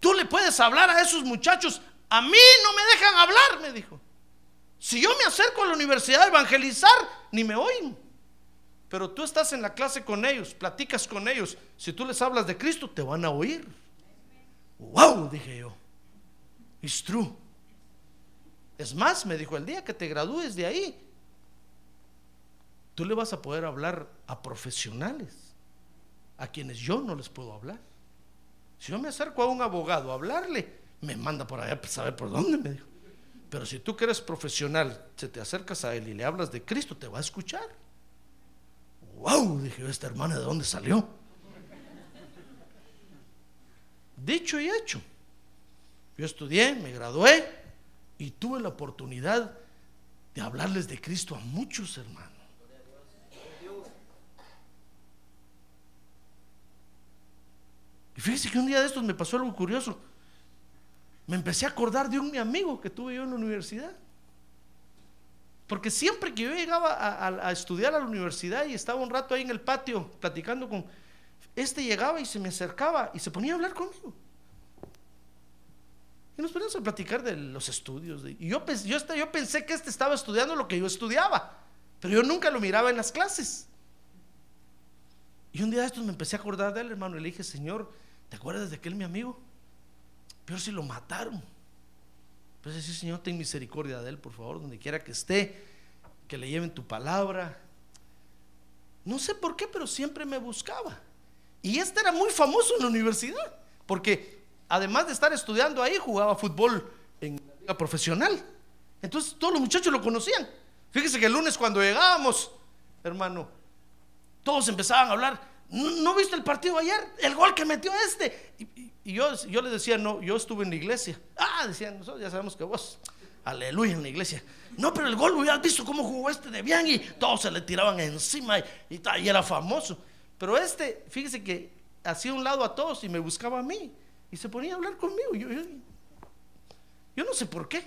[0.00, 1.80] tú le puedes hablar a esos muchachos,
[2.10, 4.00] a mí no me dejan hablar, me dijo.
[4.78, 6.96] Si yo me acerco a la universidad a evangelizar,
[7.32, 7.98] ni me oyen.
[8.88, 11.58] Pero tú estás en la clase con ellos, platicas con ellos.
[11.76, 13.66] Si tú les hablas de Cristo, te van a oír.
[14.78, 15.74] Wow, dije yo.
[16.80, 17.30] It's true.
[18.78, 20.98] Es más, me dijo, el día que te gradúes de ahí,
[22.94, 25.34] tú le vas a poder hablar a profesionales,
[26.38, 27.80] a quienes yo no les puedo hablar.
[28.78, 32.16] Si yo me acerco a un abogado a hablarle, me manda por allá para saber
[32.16, 32.86] por dónde, me dijo.
[33.50, 36.62] Pero si tú que eres profesional, se te acercas a él y le hablas de
[36.62, 37.66] Cristo, te va a escuchar.
[39.16, 41.08] Wow, dije esta hermana de dónde salió.
[44.16, 45.00] Dicho y hecho.
[46.16, 47.48] Yo estudié, me gradué
[48.18, 49.56] y tuve la oportunidad
[50.34, 52.32] de hablarles de Cristo a muchos hermanos.
[58.16, 59.96] Y fíjese que un día de estos me pasó algo curioso.
[61.28, 63.92] Me empecé a acordar de un mi amigo que tuve yo en la universidad.
[65.66, 66.96] Porque siempre que yo llegaba
[67.46, 70.86] a, estudiar a la universidad y estaba un rato ahí en el patio platicando con...
[71.54, 74.14] Este llegaba y se me acercaba y se ponía a hablar conmigo.
[76.38, 78.22] Y nos poníamos a platicar de los estudios.
[78.24, 81.58] y yo, yo, yo pensé que este estaba estudiando lo que yo estudiaba,
[82.00, 83.68] pero yo nunca lo miraba en las clases.
[85.52, 87.44] Y un día de estos me empecé a acordar de él, hermano, y le dije,
[87.44, 87.92] Señor,
[88.30, 89.38] ¿te acuerdas de aquel mi amigo?
[90.48, 91.42] Pero si lo mataron.
[92.62, 95.62] Pues sí, Señor, ten misericordia de él, por favor, donde quiera que esté,
[96.26, 97.60] que le lleven tu palabra.
[99.04, 100.98] No sé por qué, pero siempre me buscaba.
[101.60, 106.34] Y este era muy famoso en la universidad, porque además de estar estudiando ahí, jugaba
[106.34, 106.90] fútbol
[107.20, 108.42] en la liga profesional.
[109.02, 110.48] Entonces todos los muchachos lo conocían.
[110.92, 112.50] Fíjese que el lunes cuando llegábamos,
[113.04, 113.50] hermano,
[114.42, 115.40] todos empezaban a hablar.
[115.70, 116.98] ¿No, viste el partido ayer?
[117.18, 118.54] El gol que metió este.
[118.58, 121.18] Y, yo, yo les decía, no, yo estuve en la iglesia.
[121.36, 122.98] Ah, decían, nosotros ya sabemos que vos,
[123.44, 124.42] aleluya en la iglesia.
[124.76, 127.60] No, pero el gol, hubieras visto cómo jugó este de bien y todos se le
[127.60, 129.98] tiraban encima y, y y era famoso.
[130.38, 131.72] Pero este, fíjese que
[132.04, 133.92] hacía un lado a todos y me buscaba a mí.
[134.30, 135.34] Y se ponía a hablar conmigo.
[135.34, 135.48] Yo,
[137.16, 137.86] yo no sé por qué.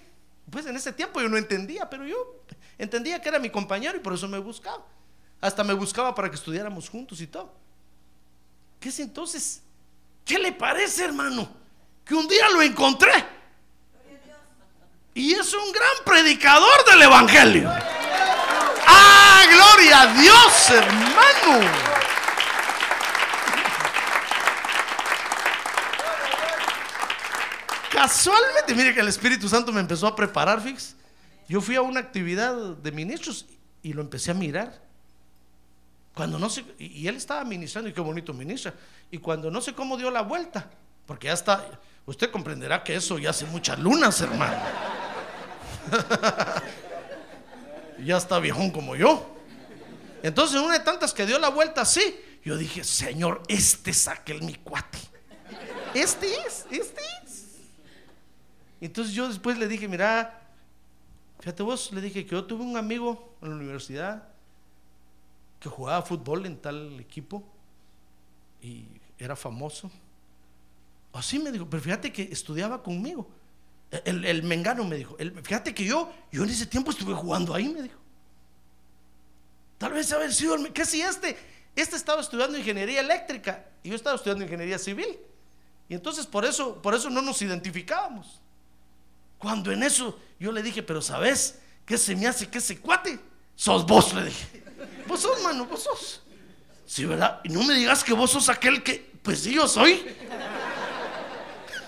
[0.49, 2.43] Pues en ese tiempo yo no entendía, pero yo
[2.77, 4.85] entendía que era mi compañero y por eso me buscaba.
[5.39, 7.60] Hasta me buscaba para que estudiáramos juntos y todo.
[8.81, 9.61] ¿Qué es entonces?
[10.25, 11.49] ¿Qué le parece, hermano?
[12.03, 13.11] Que un día lo encontré.
[15.13, 17.71] Y es un gran predicador del Evangelio.
[18.87, 21.91] ¡Ah, gloria a Dios, hermano!
[28.01, 30.95] casualmente, mire que el Espíritu Santo me empezó a preparar, fix.
[31.47, 33.45] Yo fui a una actividad de ministros
[33.83, 34.81] y lo empecé a mirar.
[36.13, 38.73] Cuando no sé, y él estaba ministrando, y qué bonito ministra.
[39.09, 40.69] Y cuando no sé cómo dio la vuelta,
[41.05, 44.57] porque ya está, usted comprenderá que eso ya hace muchas lunas, hermano.
[48.05, 49.37] ya está viejón como yo.
[50.21, 54.41] Entonces, una de tantas que dio la vuelta así, yo dije, Señor, este es aquel
[54.41, 54.99] mi cuate.
[55.93, 57.45] Este es, este es.
[58.81, 60.41] Entonces yo después le dije, mira,
[61.39, 64.30] fíjate vos, le dije que yo tuve un amigo en la universidad
[65.61, 67.43] que jugaba fútbol en tal equipo
[68.61, 68.85] y
[69.17, 69.89] era famoso.
[71.13, 73.29] Así me dijo, pero fíjate que estudiaba conmigo.
[74.05, 77.69] El, el mengano me dijo, fíjate que yo, yo en ese tiempo estuve jugando ahí,
[77.69, 77.99] me dijo.
[79.77, 81.37] Tal vez haber sido, ¿qué si este?
[81.75, 85.19] Este estaba estudiando ingeniería eléctrica y yo estaba estudiando ingeniería civil.
[85.89, 88.41] Y entonces por eso, por eso no nos identificábamos.
[89.37, 93.19] Cuando en eso yo le dije, pero ¿sabes qué se me hace que ese cuate?
[93.55, 94.60] Sos vos, le dije.
[95.11, 96.21] Vos sos, mano, vos sos.
[96.85, 97.41] Sí, ¿verdad?
[97.43, 100.15] Y no me digas que vos sos aquel que, pues sí, yo soy.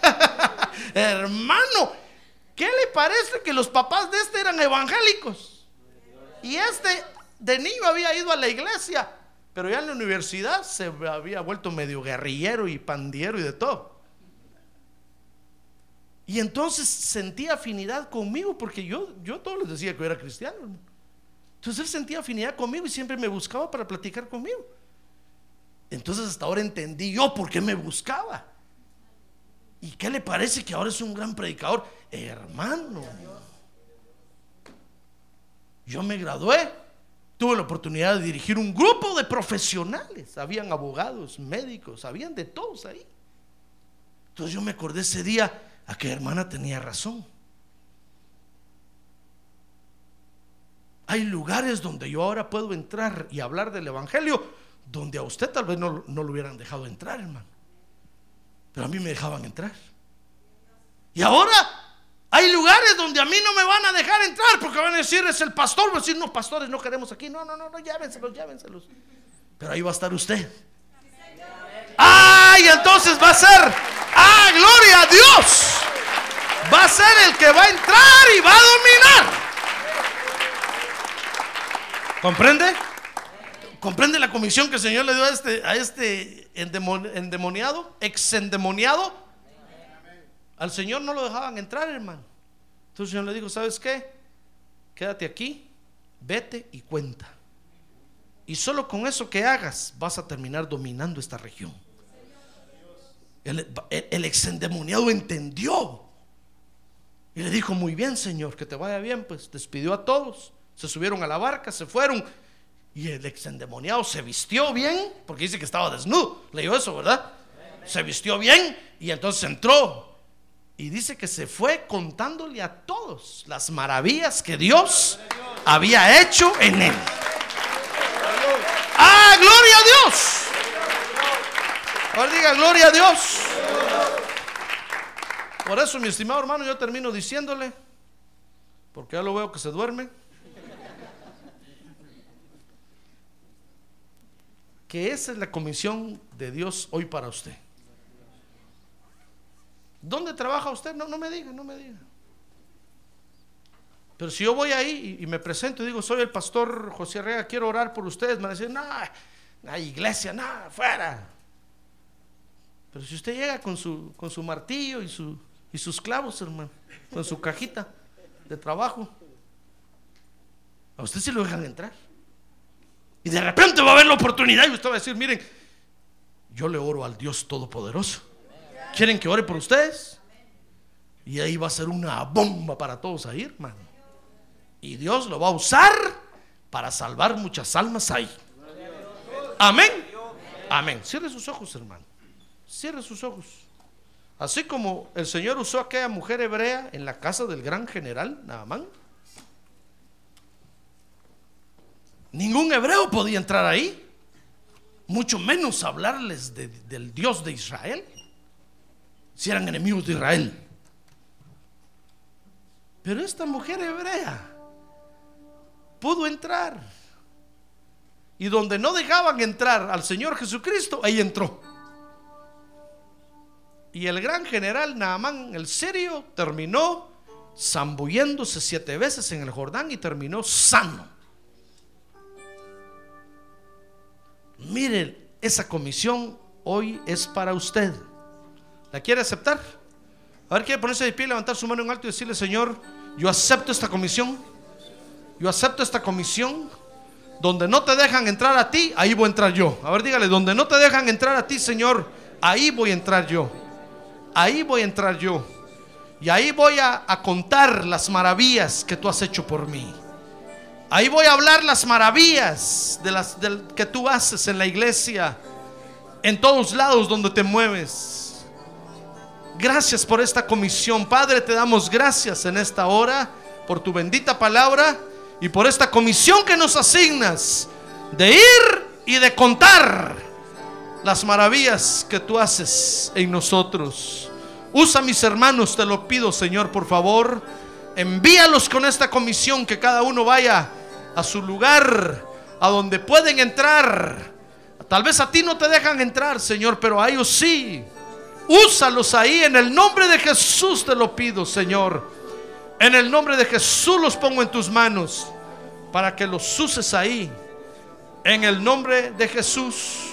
[0.94, 1.94] Hermano,
[2.54, 5.66] ¿qué le parece que los papás de este eran evangélicos?
[6.42, 6.90] Y este
[7.40, 9.10] de niño había ido a la iglesia,
[9.54, 14.02] pero ya en la universidad se había vuelto medio guerrillero y pandiero y de todo.
[16.26, 20.78] Y entonces sentía afinidad conmigo porque yo, yo todos les decía que yo era cristiano.
[21.64, 24.68] Entonces él sentía afinidad conmigo y siempre me buscaba para platicar conmigo.
[25.90, 28.46] Entonces hasta ahora entendí yo por qué me buscaba.
[29.80, 31.86] ¿Y qué le parece que ahora es un gran predicador?
[32.12, 33.02] Hermano,
[35.86, 36.70] yo me gradué
[37.38, 40.38] tuve la oportunidad de dirigir un grupo de profesionales.
[40.38, 43.06] Habían abogados, médicos, habían de todos ahí.
[44.30, 47.26] Entonces yo me acordé ese día a que hermana tenía razón.
[51.08, 54.44] Hay lugares donde yo ahora puedo entrar y hablar del Evangelio
[54.86, 57.46] donde a usted tal vez no, no lo hubieran dejado entrar, hermano.
[58.74, 59.72] Pero a mí me dejaban entrar.
[61.14, 61.52] Y ahora
[62.32, 65.24] hay lugares donde a mí no me van a dejar entrar porque van a decir
[65.26, 65.88] es el pastor.
[65.88, 67.30] Van a decir, no, pastores, no queremos aquí.
[67.30, 68.84] No, no, no, no, llévenselos, llévenselos.
[69.58, 70.52] Pero ahí va a estar usted.
[71.98, 72.68] ¡Ay!
[72.68, 73.74] entonces va a ser,
[74.16, 75.64] ¡ah, gloria a Dios!
[76.74, 79.43] Va a ser el que va a entrar y va a dominar.
[82.24, 82.72] ¿Comprende?
[83.82, 89.14] ¿Comprende la comisión que el Señor le dio a este, este endemoniado, ex endemoniado?
[90.56, 92.24] Al Señor no lo dejaban entrar, hermano.
[92.92, 94.10] Entonces el Señor le dijo, ¿sabes qué?
[94.96, 95.68] Quédate aquí,
[96.22, 97.30] vete y cuenta.
[98.46, 101.74] Y solo con eso que hagas vas a terminar dominando esta región.
[103.44, 106.04] El, el, ex endemoniado entendió.
[107.36, 109.26] Y le dijo, muy bien, Señor, que te vaya bien.
[109.26, 110.54] Pues despidió a todos.
[110.76, 112.24] Se subieron a la barca, se fueron.
[112.96, 116.44] Y el ex endemoniado se vistió bien, porque dice que estaba desnudo.
[116.52, 117.32] Leyó eso, ¿verdad?
[117.86, 120.14] Se vistió bien y entonces entró
[120.78, 125.20] y dice que se fue contándole a todos las maravillas que Dios
[125.66, 126.96] había hecho en él.
[128.98, 130.44] ¡Ah, gloria a Dios!
[132.16, 133.40] Ahora diga, gloria a Dios.
[135.66, 137.72] Por eso, mi estimado hermano, yo termino diciéndole,
[138.92, 140.10] porque ya lo veo que se duerme,
[144.94, 147.56] que esa es la comisión de Dios hoy para usted.
[150.00, 150.94] ¿Dónde trabaja usted?
[150.94, 151.98] No, no me diga, no me diga.
[154.18, 157.48] Pero si yo voy ahí y, me presento y digo, soy el pastor José Arrega,
[157.48, 158.84] quiero orar por ustedes, me van a decir, no,
[159.64, 161.28] la iglesia, no, fuera.
[162.92, 165.36] Pero si usted llega con su, con su martillo y, su,
[165.72, 166.70] y sus clavos, hermano,
[167.12, 167.88] con su cajita
[168.48, 169.10] de trabajo,
[170.96, 172.13] a usted se lo dejan entrar.
[173.24, 175.42] Y de repente va a haber la oportunidad y usted va a decir, miren,
[176.54, 178.22] yo le oro al Dios Todopoderoso
[178.96, 180.20] ¿Quieren que ore por ustedes?
[181.26, 183.76] Y ahí va a ser una bomba para todos ahí, hermano.
[184.82, 185.92] Y Dios lo va a usar
[186.70, 188.30] para salvar muchas almas ahí.
[189.58, 189.92] Amén.
[190.70, 191.02] Amén.
[191.04, 192.04] Cierre sus ojos, hermano.
[192.68, 193.46] Cierre sus ojos.
[194.38, 198.42] Así como el Señor usó a aquella mujer hebrea en la casa del gran general
[198.46, 198.86] Naamán.
[202.34, 204.04] Ningún hebreo podía entrar ahí,
[205.08, 208.04] mucho menos hablarles del Dios de Israel
[209.36, 210.60] si eran enemigos de Israel.
[213.04, 214.50] Pero esta mujer hebrea
[216.00, 216.82] pudo entrar.
[218.40, 221.62] Y donde no dejaban entrar al Señor Jesucristo, ahí entró.
[223.92, 227.10] Y el gran general Naamán, el sirio, terminó
[227.56, 231.13] zambulléndose siete veces en el Jordán y terminó sano.
[234.66, 237.94] Miren, esa comisión hoy es para usted.
[238.92, 239.60] ¿La quiere aceptar?
[240.50, 242.80] A ver, quiere ponerse de pie, levantar su mano en alto y decirle, Señor,
[243.18, 244.38] yo acepto esta comisión.
[245.40, 246.70] Yo acepto esta comisión.
[247.42, 249.78] Donde no te dejan entrar a ti, ahí voy a entrar yo.
[249.84, 252.08] A ver, dígale, donde no te dejan entrar a ti, Señor,
[252.40, 253.52] ahí voy a entrar yo.
[254.34, 255.46] Ahí voy a entrar yo.
[256.22, 259.94] Y ahí voy a, a contar las maravillas que tú has hecho por mí.
[260.96, 263.36] Ahí voy a hablar las maravillas de las
[263.76, 265.36] que tú haces en la iglesia,
[266.22, 268.46] en todos lados donde te mueves.
[269.58, 271.42] Gracias por esta comisión, Padre.
[271.42, 273.28] Te damos gracias en esta hora
[273.66, 274.96] por tu bendita palabra
[275.42, 277.68] y por esta comisión que nos asignas
[278.12, 280.16] de ir y de contar
[281.04, 284.30] las maravillas que tú haces en nosotros.
[284.72, 287.42] Usa mis hermanos, te lo pido, Señor, por favor.
[287.96, 290.70] Envíalos con esta comisión, que cada uno vaya
[291.16, 292.24] a su lugar,
[292.60, 294.32] a donde pueden entrar.
[294.88, 297.84] Tal vez a ti no te dejan entrar, Señor, pero a ellos sí.
[298.48, 302.12] Úsalos ahí, en el nombre de Jesús te lo pido, Señor.
[302.80, 305.28] En el nombre de Jesús los pongo en tus manos,
[305.92, 307.32] para que los uses ahí.
[308.24, 310.13] En el nombre de Jesús.